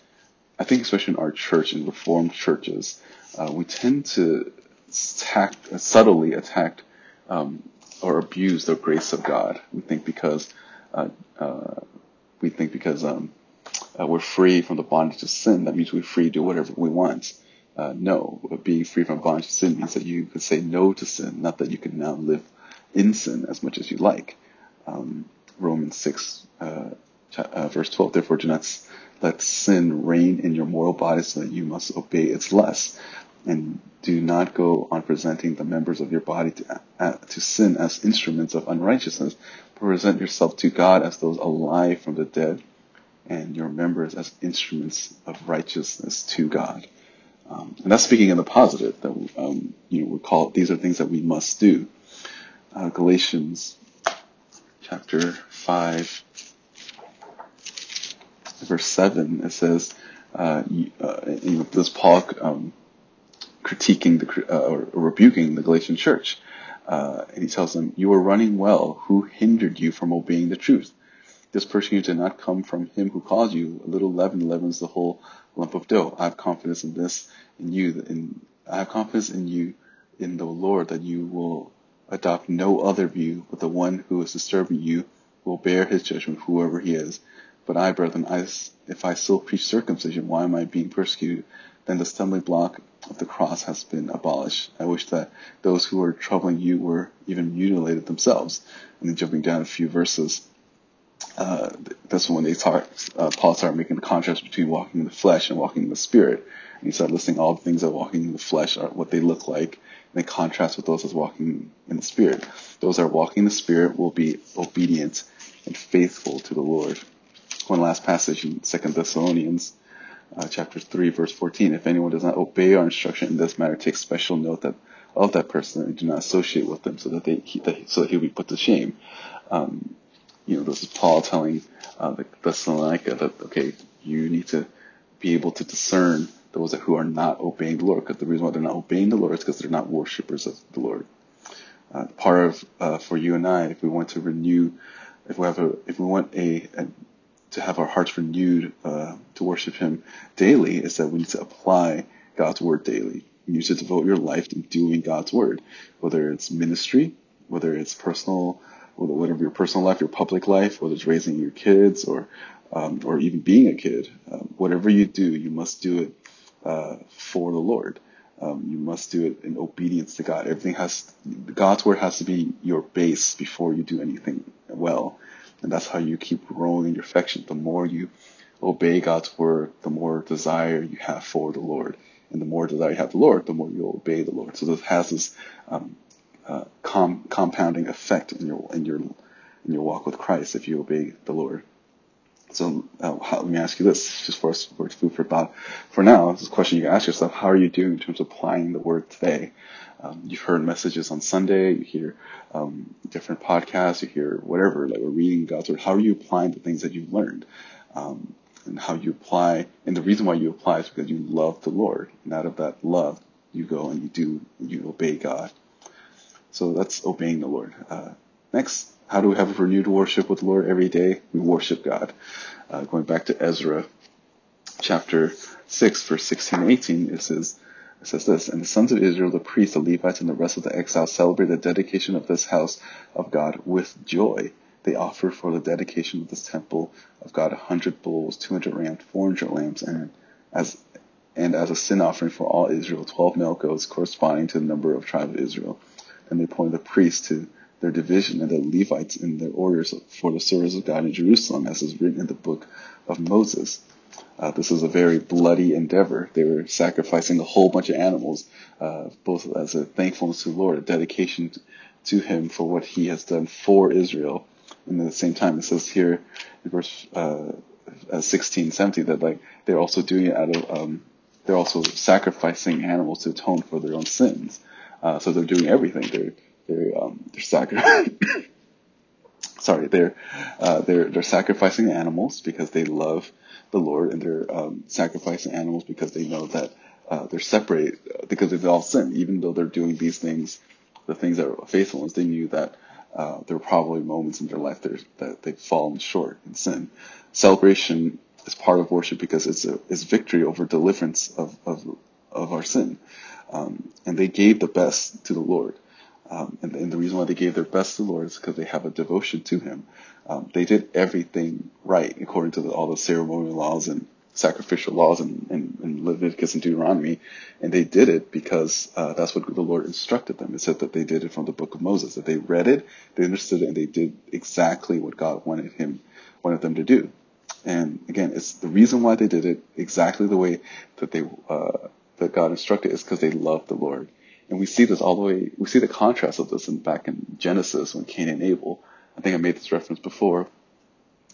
I 0.58 0.64
think 0.64 0.82
especially 0.82 1.14
in 1.14 1.20
our 1.20 1.32
church 1.32 1.72
and 1.72 1.86
Reformed 1.86 2.32
churches, 2.32 3.00
uh, 3.36 3.50
we 3.52 3.64
tend 3.64 4.06
to 4.06 4.52
attacked, 4.88 5.80
subtly 5.80 6.34
attack 6.34 6.82
um, 7.28 7.62
or 8.00 8.18
abuse 8.18 8.64
the 8.64 8.76
grace 8.76 9.12
of 9.12 9.22
God. 9.22 9.60
We 9.72 9.80
think 9.80 10.04
because 10.04 10.52
uh, 10.92 11.08
uh, 11.38 11.80
we 12.40 12.50
think 12.50 12.72
because 12.72 13.04
um, 13.04 13.32
uh, 13.98 14.06
we're 14.06 14.20
free 14.20 14.62
from 14.62 14.76
the 14.76 14.82
bondage 14.82 15.22
of 15.22 15.30
sin, 15.30 15.64
that 15.64 15.74
means 15.74 15.92
we're 15.92 16.02
free 16.02 16.24
to 16.24 16.30
do 16.30 16.42
whatever 16.42 16.72
we 16.76 16.88
want. 16.88 17.32
Uh, 17.76 17.92
no, 17.96 18.40
being 18.62 18.84
free 18.84 19.02
from 19.02 19.20
bondage 19.20 19.46
of 19.46 19.50
sin 19.50 19.76
means 19.78 19.94
that 19.94 20.04
you 20.04 20.26
can 20.26 20.40
say 20.40 20.60
no 20.60 20.92
to 20.92 21.04
sin, 21.04 21.42
not 21.42 21.58
that 21.58 21.70
you 21.70 21.78
can 21.78 21.98
now 21.98 22.12
live 22.12 22.42
in 22.94 23.14
sin 23.14 23.46
as 23.48 23.62
much 23.62 23.78
as 23.78 23.90
you 23.90 23.96
like. 23.96 24.36
Um, 24.86 25.24
Romans 25.58 25.96
6, 25.96 26.46
uh, 26.60 26.90
uh, 27.36 27.68
verse 27.68 27.90
12, 27.90 28.12
therefore 28.12 28.36
do 28.36 28.46
not 28.46 28.64
let 29.22 29.42
sin 29.42 30.04
reign 30.04 30.40
in 30.40 30.54
your 30.54 30.66
mortal 30.66 30.92
body 30.92 31.22
so 31.22 31.40
that 31.40 31.52
you 31.52 31.64
must 31.64 31.96
obey 31.96 32.24
its 32.24 32.52
lusts 32.52 32.98
and 33.46 33.80
do 34.02 34.20
not 34.20 34.54
go 34.54 34.88
on 34.90 35.02
presenting 35.02 35.54
the 35.54 35.64
members 35.64 36.00
of 36.00 36.12
your 36.12 36.20
body 36.20 36.50
to, 36.50 36.80
uh, 36.98 37.12
to 37.12 37.40
sin 37.40 37.76
as 37.76 38.04
instruments 38.04 38.54
of 38.54 38.68
unrighteousness, 38.68 39.34
but 39.74 39.80
present 39.80 40.20
yourself 40.20 40.56
to 40.58 40.70
God 40.70 41.02
as 41.02 41.18
those 41.18 41.38
alive 41.38 42.00
from 42.02 42.14
the 42.14 42.24
dead, 42.24 42.62
and 43.26 43.56
your 43.56 43.68
members 43.68 44.14
as 44.14 44.34
instruments 44.42 45.14
of 45.26 45.48
righteousness 45.48 46.22
to 46.22 46.48
God. 46.48 46.86
Um, 47.48 47.76
and 47.82 47.92
that's 47.92 48.04
speaking 48.04 48.30
in 48.30 48.36
the 48.36 48.44
positive. 48.44 49.00
That 49.00 49.10
um, 49.36 49.74
you 49.88 50.02
know, 50.02 50.08
we 50.12 50.18
call 50.18 50.50
these 50.50 50.70
are 50.70 50.76
things 50.76 50.98
that 50.98 51.10
we 51.10 51.20
must 51.20 51.60
do. 51.60 51.86
Uh, 52.74 52.88
Galatians 52.90 53.76
chapter 54.82 55.32
five, 55.50 56.22
verse 58.64 58.86
seven. 58.86 59.44
It 59.44 59.52
says, 59.52 59.94
uh, 60.34 60.64
you, 60.70 60.90
uh, 61.00 61.20
you 61.42 61.58
know, 61.58 61.62
this 61.64 61.88
Paul 61.88 62.28
um, 62.40 62.72
critiquing 63.62 64.20
the 64.20 64.54
uh, 64.54 64.58
or 64.58 64.88
rebuking 64.92 65.54
the 65.54 65.62
Galatian 65.62 65.96
church. 65.96 66.38
Uh, 66.86 67.24
and 67.32 67.42
he 67.42 67.48
tells 67.48 67.72
them, 67.72 67.92
"You 67.96 68.12
are 68.12 68.20
running 68.20 68.58
well. 68.58 69.00
Who 69.06 69.22
hindered 69.22 69.80
you 69.80 69.90
from 69.90 70.12
obeying 70.12 70.50
the 70.50 70.56
truth? 70.56 70.92
This 71.52 71.64
persecution 71.64 72.16
did 72.16 72.20
not 72.20 72.38
come 72.38 72.62
from 72.62 72.86
him 72.88 73.10
who 73.10 73.20
called 73.20 73.54
you. 73.54 73.80
A 73.86 73.88
little 73.88 74.12
leaven 74.12 74.48
leavens 74.48 74.80
the 74.80 74.88
whole 74.88 75.22
lump 75.56 75.74
of 75.74 75.86
dough. 75.86 76.14
I 76.18 76.24
have 76.24 76.36
confidence 76.36 76.84
in 76.84 76.94
this, 76.94 77.30
in 77.58 77.72
you, 77.72 78.04
in 78.08 78.40
I 78.68 78.78
have 78.78 78.88
confidence 78.88 79.30
in 79.30 79.46
you, 79.46 79.74
in 80.18 80.36
the 80.36 80.44
Lord, 80.46 80.88
that 80.88 81.02
you 81.02 81.26
will 81.26 81.72
adopt 82.08 82.48
no 82.48 82.80
other 82.80 83.06
view, 83.06 83.46
but 83.50 83.60
the 83.60 83.68
one 83.68 84.04
who 84.08 84.20
is 84.22 84.32
disturbing 84.32 84.80
you 84.80 85.04
will 85.44 85.56
bear 85.56 85.84
his 85.84 86.02
judgment, 86.02 86.40
whoever 86.40 86.80
he 86.80 86.94
is. 86.94 87.20
But 87.66 87.76
I, 87.76 87.92
brethren, 87.92 88.26
if 88.86 89.04
I 89.04 89.14
still 89.14 89.40
preach 89.40 89.64
circumcision, 89.64 90.28
why 90.28 90.44
am 90.44 90.54
I 90.54 90.64
being 90.64 90.90
persecuted? 90.90 91.44
Then 91.86 91.98
the 91.98 92.04
stumbling 92.04 92.42
block 92.42 92.80
of 93.08 93.18
the 93.18 93.26
cross 93.26 93.64
has 93.64 93.84
been 93.84 94.10
abolished. 94.10 94.70
I 94.78 94.84
wish 94.84 95.06
that 95.06 95.30
those 95.62 95.84
who 95.84 96.02
are 96.02 96.12
troubling 96.12 96.60
you 96.60 96.78
were 96.78 97.10
even 97.26 97.54
mutilated 97.54 98.06
themselves. 98.06 98.62
And 99.00 99.08
then 99.08 99.16
jumping 99.16 99.42
down 99.42 99.60
a 99.60 99.66
few 99.66 99.88
verses, 99.88 100.46
uh, 101.36 101.70
that's 102.08 102.30
when 102.30 102.44
they 102.44 102.54
start, 102.54 102.88
uh, 103.16 103.30
Paul 103.36 103.54
started 103.54 103.76
making 103.76 103.96
the 103.96 104.02
contrast 104.02 104.42
between 104.44 104.68
walking 104.68 105.00
in 105.00 105.06
the 105.06 105.12
flesh 105.12 105.50
and 105.50 105.58
walking 105.58 105.84
in 105.84 105.90
the 105.90 105.96
spirit. 105.96 106.46
And 106.80 106.86
he 106.88 106.92
started 106.92 107.12
listing 107.12 107.38
all 107.38 107.54
the 107.54 107.62
things 107.62 107.82
that 107.82 107.90
walking 107.90 108.24
in 108.24 108.32
the 108.32 108.38
flesh 108.38 108.76
are, 108.76 108.88
what 108.88 109.10
they 109.10 109.20
look 109.20 109.48
like, 109.48 109.78
and 110.12 110.22
they 110.22 110.26
contrast 110.26 110.76
with 110.76 110.86
those 110.86 111.02
that's 111.02 111.14
walking 111.14 111.70
in 111.88 111.96
the 111.96 112.02
spirit. 112.02 112.46
Those 112.80 112.96
that 112.96 113.04
are 113.04 113.08
walking 113.08 113.42
in 113.42 113.44
the 113.46 113.50
spirit 113.50 113.98
will 113.98 114.10
be 114.10 114.38
obedient 114.56 115.24
and 115.66 115.76
faithful 115.76 116.40
to 116.40 116.54
the 116.54 116.60
Lord. 116.60 116.98
One 117.66 117.80
last 117.80 118.04
passage 118.04 118.44
in 118.44 118.62
Second 118.62 118.94
Thessalonians 118.94 119.72
uh, 120.36 120.46
chapter 120.48 120.80
3, 120.80 121.08
verse 121.10 121.32
14. 121.32 121.72
If 121.72 121.86
anyone 121.86 122.10
does 122.10 122.24
not 122.24 122.36
obey 122.36 122.74
our 122.74 122.84
instruction 122.84 123.28
in 123.28 123.36
this 123.38 123.58
matter, 123.58 123.76
take 123.76 123.96
special 123.96 124.36
note 124.36 124.62
that 124.62 124.74
of 125.16 125.32
that 125.32 125.48
person 125.48 125.82
and 125.82 125.96
do 125.96 126.06
not 126.06 126.18
associate 126.18 126.66
with 126.66 126.82
them 126.82 126.98
so 126.98 127.08
that 127.10 127.24
they 127.24 127.42
so 127.86 128.00
that 128.00 128.10
he'll 128.10 128.20
be 128.20 128.28
put 128.28 128.48
to 128.48 128.56
shame. 128.56 128.96
Um, 129.50 129.94
you 130.44 130.56
know, 130.56 130.64
this 130.64 130.82
is 130.82 130.88
Paul 130.88 131.22
telling 131.22 131.62
uh, 131.98 132.10
the 132.10 132.26
Thessalonica 132.42 133.14
that 133.14 133.40
okay, 133.42 133.72
you 134.02 134.28
need 134.28 134.48
to 134.48 134.66
be 135.20 135.34
able 135.34 135.52
to 135.52 135.64
discern 135.64 136.28
those 136.52 136.74
who 136.74 136.96
are 136.96 137.04
not 137.04 137.40
obeying 137.40 137.78
the 137.78 137.84
Lord. 137.86 138.04
Because 138.04 138.18
the 138.18 138.26
reason 138.26 138.44
why 138.44 138.50
they're 138.50 138.60
not 138.60 138.74
obeying 138.74 139.08
the 139.08 139.16
Lord 139.16 139.32
is 139.34 139.40
because 139.40 139.58
they're 139.58 139.70
not 139.70 139.88
worshippers 139.88 140.46
of 140.46 140.58
the 140.72 140.80
Lord. 140.80 141.06
Uh, 141.92 142.06
part 142.16 142.46
of 142.46 142.64
uh, 142.80 142.98
for 142.98 143.16
you 143.16 143.36
and 143.36 143.46
I, 143.46 143.66
if 143.66 143.82
we 143.82 143.88
want 143.88 144.10
to 144.10 144.20
renew, 144.20 144.72
if 145.28 145.38
we 145.38 145.46
have 145.46 145.58
a, 145.58 145.76
if 145.86 145.98
we 145.98 146.06
want 146.06 146.34
a, 146.34 146.68
a 146.76 146.88
to 147.54 147.60
have 147.60 147.78
our 147.78 147.86
hearts 147.86 148.16
renewed 148.16 148.72
uh, 148.84 149.16
to 149.36 149.44
worship 149.44 149.74
Him 149.74 150.02
daily, 150.36 150.78
is 150.78 150.96
that 150.98 151.08
we 151.08 151.18
need 151.18 151.28
to 151.28 151.40
apply 151.40 152.06
God's 152.36 152.60
word 152.60 152.84
daily. 152.84 153.24
You 153.46 153.54
need 153.54 153.62
to 153.64 153.74
devote 153.74 154.06
your 154.06 154.16
life 154.16 154.48
to 154.48 154.58
doing 154.58 155.00
God's 155.00 155.32
word, 155.32 155.60
whether 156.00 156.30
it's 156.32 156.50
ministry, 156.50 157.14
whether 157.48 157.74
it's 157.74 157.94
personal, 157.94 158.60
whatever 158.96 159.40
your 159.40 159.50
personal 159.50 159.86
life, 159.86 160.00
your 160.00 160.08
public 160.08 160.48
life, 160.48 160.80
whether 160.80 160.94
it's 160.94 161.06
raising 161.06 161.38
your 161.38 161.50
kids 161.50 162.04
or 162.04 162.28
um, 162.72 163.00
or 163.04 163.18
even 163.18 163.40
being 163.40 163.68
a 163.68 163.74
kid. 163.74 164.10
Um, 164.30 164.54
whatever 164.56 164.90
you 164.90 165.06
do, 165.06 165.22
you 165.22 165.50
must 165.50 165.82
do 165.82 166.02
it 166.02 166.12
uh, 166.64 166.96
for 167.10 167.52
the 167.52 167.58
Lord. 167.58 168.00
Um, 168.40 168.64
you 168.68 168.78
must 168.78 169.12
do 169.12 169.26
it 169.26 169.44
in 169.44 169.56
obedience 169.56 170.16
to 170.16 170.24
God. 170.24 170.48
Everything 170.48 170.74
has 170.74 171.12
God's 171.54 171.84
word 171.84 171.98
has 171.98 172.18
to 172.18 172.24
be 172.24 172.52
your 172.62 172.82
base 172.82 173.34
before 173.36 173.74
you 173.74 173.84
do 173.84 174.00
anything 174.00 174.44
well, 174.68 175.18
and 175.64 175.72
that's 175.72 175.86
how 175.86 175.98
you 175.98 176.18
keep 176.18 176.46
growing 176.46 176.86
in 176.86 176.94
your 176.94 177.02
affection. 177.02 177.42
The 177.48 177.54
more 177.54 177.86
you 177.86 178.10
obey 178.62 179.00
God's 179.00 179.36
word, 179.38 179.72
the 179.80 179.88
more 179.88 180.20
desire 180.20 180.82
you 180.82 180.98
have 180.98 181.24
for 181.24 181.52
the 181.52 181.60
Lord, 181.60 181.96
and 182.30 182.40
the 182.40 182.46
more 182.46 182.66
desire 182.66 182.90
you 182.90 182.96
have 182.96 183.12
the 183.12 183.18
Lord, 183.18 183.46
the 183.46 183.54
more 183.54 183.70
you 183.70 183.88
obey 183.88 184.22
the 184.22 184.30
Lord. 184.30 184.58
So 184.58 184.66
this 184.66 184.82
has 184.82 185.08
this 185.08 185.34
um, 185.68 185.96
uh, 186.46 186.64
com- 186.82 187.24
compounding 187.30 187.88
effect 187.88 188.32
in 188.32 188.46
your 188.46 188.68
in 188.74 188.84
your 188.84 188.96
in 188.96 189.72
your 189.72 189.80
walk 189.80 190.04
with 190.04 190.18
Christ 190.18 190.54
if 190.54 190.68
you 190.68 190.80
obey 190.80 191.14
the 191.24 191.32
Lord. 191.32 191.62
So 192.50 192.84
uh, 193.00 193.16
let 193.32 193.46
me 193.46 193.58
ask 193.58 193.80
you 193.80 193.84
this, 193.84 194.26
just 194.26 194.38
for 194.38 194.50
us, 194.50 194.64
for 194.64 194.88
food 194.88 195.12
for 195.14 195.24
thought. 195.24 195.54
For 195.90 196.04
now, 196.04 196.32
this 196.32 196.48
question 196.48 196.78
you 196.78 196.84
can 196.84 196.92
ask 196.92 197.06
yourself: 197.06 197.32
How 197.32 197.48
are 197.48 197.56
you 197.56 197.68
doing 197.68 197.94
in 197.94 197.98
terms 197.98 198.20
of 198.20 198.28
applying 198.28 198.72
the 198.72 198.78
word 198.78 199.10
today? 199.10 199.52
Um, 200.00 200.22
you've 200.26 200.40
heard 200.42 200.62
messages 200.62 201.10
on 201.10 201.20
Sunday, 201.20 201.72
you 201.72 201.84
hear 201.84 202.14
um, 202.52 202.94
different 203.08 203.40
podcasts, 203.40 204.02
you 204.02 204.08
hear 204.08 204.36
whatever, 204.42 204.86
like 204.86 205.00
we're 205.00 205.08
reading 205.08 205.46
God's 205.46 205.70
word. 205.70 205.80
How 205.80 205.94
are 205.94 206.00
you 206.00 206.12
applying 206.12 206.52
the 206.52 206.60
things 206.60 206.82
that 206.82 206.92
you've 206.92 207.12
learned? 207.12 207.46
Um, 207.94 208.34
and 208.66 208.78
how 208.78 208.94
you 208.94 209.10
apply, 209.10 209.66
and 209.86 209.96
the 209.96 210.02
reason 210.02 210.26
why 210.26 210.34
you 210.34 210.50
apply 210.50 210.80
is 210.80 210.88
because 210.88 211.10
you 211.10 211.18
love 211.18 211.62
the 211.62 211.70
Lord, 211.70 212.10
and 212.24 212.32
out 212.32 212.46
of 212.46 212.56
that 212.56 212.76
love, 212.82 213.20
you 213.52 213.64
go 213.64 213.90
and 213.90 214.02
you 214.02 214.08
do, 214.08 214.40
you 214.60 214.88
obey 214.88 215.16
God. 215.16 215.50
So 216.50 216.72
that's 216.72 217.04
obeying 217.04 217.40
the 217.40 217.46
Lord. 217.46 217.74
Uh, 217.90 218.10
next, 218.52 218.93
how 219.08 219.20
do 219.20 219.28
we 219.28 219.36
have 219.36 219.58
a 219.58 219.62
renewed 219.62 219.86
worship 219.86 220.28
with 220.28 220.40
the 220.40 220.46
Lord 220.46 220.66
every 220.66 220.88
day? 220.88 221.20
We 221.32 221.40
worship 221.40 221.84
God. 221.84 222.12
Uh, 222.70 222.82
going 222.84 223.04
back 223.04 223.26
to 223.26 223.42
Ezra 223.42 223.84
chapter 224.80 225.32
6, 225.66 226.02
verse 226.04 226.24
16 226.24 226.60
and 226.60 226.70
18, 226.70 227.10
it 227.14 227.22
says, 227.22 227.58
it 228.00 228.06
says 228.06 228.26
this, 228.26 228.48
And 228.48 228.62
the 228.62 228.66
sons 228.66 228.92
of 228.92 229.02
Israel, 229.02 229.30
the 229.30 229.38
priests, 229.38 229.74
the 229.74 229.80
Levites, 229.80 230.20
and 230.20 230.28
the 230.28 230.34
rest 230.34 230.56
of 230.56 230.62
the 230.62 230.74
exiles 230.74 231.12
celebrate 231.12 231.46
the 231.46 231.56
dedication 231.56 232.16
of 232.16 232.26
this 232.26 232.46
house 232.46 232.80
of 233.14 233.30
God 233.30 233.60
with 233.64 234.04
joy. 234.04 234.52
They 234.82 234.94
offer 234.94 235.30
for 235.30 235.52
the 235.52 235.60
dedication 235.60 236.22
of 236.22 236.28
this 236.28 236.46
temple 236.46 236.92
of 237.22 237.32
God 237.32 237.52
a 237.52 237.56
hundred 237.56 238.02
bulls, 238.02 238.36
two 238.36 238.52
hundred 238.54 238.74
rams, 238.74 239.00
four 239.12 239.28
hundred 239.28 239.50
lambs, 239.50 239.82
and 239.82 240.10
as 240.52 240.76
and 241.36 241.54
as 241.54 241.70
a 241.70 241.76
sin 241.76 242.02
offering 242.02 242.30
for 242.30 242.46
all 242.46 242.66
Israel, 242.66 243.04
twelve 243.06 243.36
male 243.36 243.54
goats 243.54 243.86
corresponding 243.86 244.46
to 244.48 244.58
the 244.60 244.66
number 244.66 244.94
of 244.94 245.06
tribes 245.06 245.34
of 245.34 245.40
Israel 245.40 245.80
and 246.30 246.40
they 246.40 246.44
appointed 246.44 246.72
the 246.72 246.78
priests 246.78 247.28
to 247.28 247.46
their 247.84 247.92
division 247.92 248.40
and 248.40 248.50
the 248.50 248.78
Levites 248.78 249.16
in 249.16 249.36
their 249.36 249.50
orders 249.52 249.92
for 250.08 250.32
the 250.32 250.40
service 250.40 250.74
of 250.74 250.86
God 250.86 251.04
in 251.04 251.12
Jerusalem, 251.12 251.66
as 251.66 251.82
is 251.82 252.00
written 252.00 252.18
in 252.18 252.26
the 252.26 252.32
book 252.32 252.66
of 253.06 253.20
Moses. 253.20 253.82
Uh, 254.38 254.52
this 254.52 254.70
was 254.70 254.82
a 254.82 254.88
very 254.88 255.18
bloody 255.18 255.74
endeavor. 255.74 256.30
They 256.32 256.44
were 256.44 256.66
sacrificing 256.66 257.38
a 257.40 257.44
whole 257.44 257.68
bunch 257.68 257.90
of 257.90 257.96
animals, 257.96 258.46
uh, 258.80 259.10
both 259.22 259.54
as 259.54 259.74
a 259.74 259.84
thankfulness 259.84 260.44
to 260.44 260.48
the 260.48 260.56
Lord, 260.56 260.78
a 260.78 260.80
dedication 260.80 261.52
to 262.06 262.20
Him 262.20 262.48
for 262.48 262.66
what 262.66 262.86
He 262.86 263.08
has 263.08 263.24
done 263.24 263.46
for 263.46 263.92
Israel. 263.92 264.46
And 264.86 264.98
at 265.02 265.04
the 265.04 265.12
same 265.12 265.34
time, 265.34 265.58
it 265.58 265.64
says 265.64 265.86
here 265.86 266.22
in 266.64 266.70
verse 266.70 267.06
uh, 267.12 267.52
16, 268.18 268.70
17 268.70 269.04
that 269.04 269.20
like 269.20 269.40
they're 269.66 269.78
also 269.78 270.00
doing 270.00 270.28
it 270.28 270.36
out 270.36 270.56
of 270.56 270.70
um, 270.70 271.02
they're 271.44 271.56
also 271.56 271.82
sacrificing 271.82 272.82
animals 272.82 273.24
to 273.24 273.30
atone 273.30 273.60
for 273.60 273.78
their 273.78 273.94
own 273.94 274.06
sins. 274.06 274.60
Uh, 275.02 275.18
so 275.18 275.32
they're 275.32 275.44
doing 275.44 275.66
everything. 275.66 276.08
They're 276.08 276.32
they're 276.66 276.96
um, 276.96 277.24
sacrificing. 277.38 278.18
sorry, 279.60 279.88
they're 279.88 280.14
uh, 280.58 280.80
they're 280.80 281.04
they're 281.04 281.22
sacrificing 281.22 281.90
animals 281.90 282.40
because 282.40 282.70
they 282.70 282.84
love 282.84 283.30
the 283.70 283.78
Lord, 283.78 284.12
and 284.12 284.22
they're 284.22 284.54
um, 284.54 284.84
sacrificing 284.86 285.52
animals 285.52 285.84
because 285.84 286.12
they 286.12 286.26
know 286.26 286.46
that 286.46 286.72
uh, 287.08 287.26
they're 287.26 287.40
separate 287.40 287.98
uh, 288.14 288.26
because 288.26 288.50
they've 288.50 288.64
all 288.64 288.82
sinned. 288.82 289.14
Even 289.14 289.40
though 289.40 289.52
they're 289.52 289.64
doing 289.64 289.96
these 289.96 290.18
things, 290.18 290.60
the 291.06 291.14
things 291.14 291.38
that 291.38 291.48
are 291.48 291.66
faithfulness, 291.66 292.12
they 292.12 292.24
knew 292.24 292.48
that 292.48 292.76
uh, 293.14 293.40
there 293.46 293.56
were 293.56 293.64
probably 293.64 294.00
moments 294.00 294.40
in 294.40 294.48
their 294.48 294.58
life 294.58 294.82
that 294.82 295.42
they've 295.42 295.58
fallen 295.58 295.98
short 295.98 296.38
in 296.46 296.54
sin. 296.54 296.90
Celebration 297.32 298.18
is 298.46 298.54
part 298.54 298.80
of 298.80 298.90
worship 298.90 299.18
because 299.18 299.46
it's 299.46 299.64
a 299.64 299.78
it's 299.88 300.02
victory 300.02 300.44
over 300.44 300.64
deliverance 300.64 301.32
of 301.36 301.56
of 301.66 301.96
of 302.32 302.52
our 302.52 302.62
sin. 302.62 302.98
Um, 303.52 303.92
and 304.04 304.18
they 304.18 304.28
gave 304.28 304.58
the 304.58 304.66
best 304.66 305.26
to 305.26 305.34
the 305.34 305.40
Lord. 305.40 305.74
Um, 306.34 306.58
and, 306.62 306.74
and, 306.74 306.92
the 306.92 306.96
reason 306.96 307.16
why 307.16 307.24
they 307.24 307.34
gave 307.34 307.54
their 307.54 307.62
best 307.62 307.96
to 307.96 308.02
the 308.02 308.10
Lord 308.10 308.26
is 308.26 308.36
because 308.36 308.56
they 308.56 308.64
have 308.64 308.84
a 308.84 308.90
devotion 308.90 309.42
to 309.44 309.60
Him. 309.60 309.86
Um, 310.26 310.50
they 310.52 310.64
did 310.64 310.88
everything 310.92 311.70
right 311.84 312.12
according 312.20 312.52
to 312.52 312.60
the, 312.60 312.70
all 312.70 312.88
the 312.88 312.96
ceremonial 312.96 313.54
laws 313.54 313.86
and 313.86 314.06
sacrificial 314.32 314.94
laws 314.94 315.20
in, 315.20 315.46
in, 315.48 315.78
in, 315.80 316.04
Leviticus 316.04 316.54
and 316.54 316.62
Deuteronomy, 316.62 317.20
and 317.60 317.72
they 317.72 317.84
did 317.84 318.08
it 318.08 318.32
because 318.32 318.90
uh, 318.96 319.12
that's 319.12 319.32
what 319.36 319.46
the 319.54 319.60
Lord 319.60 319.84
instructed 319.86 320.38
them. 320.38 320.56
It 320.56 320.60
said 320.60 320.80
that 320.80 320.92
they 320.92 321.04
did 321.04 321.22
it 321.22 321.32
from 321.32 321.44
the 321.44 321.52
book 321.52 321.76
of 321.76 321.80
Moses. 321.80 322.16
That 322.16 322.26
they 322.26 322.38
read 322.38 322.66
it, 322.66 322.84
they 323.14 323.24
understood 323.24 323.62
it, 323.62 323.68
and 323.68 323.76
they 323.76 323.86
did 323.86 324.16
exactly 324.32 324.98
what 324.98 325.16
God 325.16 325.46
wanted 325.46 325.72
him 325.74 326.00
wanted 326.42 326.62
them 326.62 326.74
to 326.74 326.82
do. 326.82 327.12
And 327.64 328.00
again, 328.08 328.32
it's 328.34 328.54
the 328.54 328.68
reason 328.68 329.04
why 329.04 329.14
they 329.14 329.28
did 329.28 329.44
it 329.44 329.62
exactly 329.76 330.26
the 330.26 330.36
way 330.36 330.60
that 330.96 331.12
they 331.12 331.22
uh, 331.48 331.88
that 332.16 332.32
God 332.32 332.50
instructed 332.50 332.90
is 332.90 333.04
because 333.04 333.20
they 333.20 333.30
loved 333.30 333.68
the 333.68 333.74
Lord. 333.74 334.08
And 334.54 334.60
we 334.60 334.66
see 334.66 334.84
this 334.84 335.00
all 335.00 335.16
the 335.16 335.20
way, 335.20 335.50
we 335.58 335.66
see 335.66 335.80
the 335.80 335.88
contrast 335.88 336.38
of 336.38 336.48
this 336.48 336.68
in, 336.68 336.78
back 336.78 337.08
in 337.08 337.26
Genesis 337.38 337.92
when 337.92 338.04
Cain 338.04 338.28
and 338.28 338.40
Abel, 338.40 338.80
I 339.18 339.20
think 339.20 339.34
I 339.34 339.38
made 339.38 339.56
this 339.56 339.72
reference 339.72 339.98
before. 339.98 340.46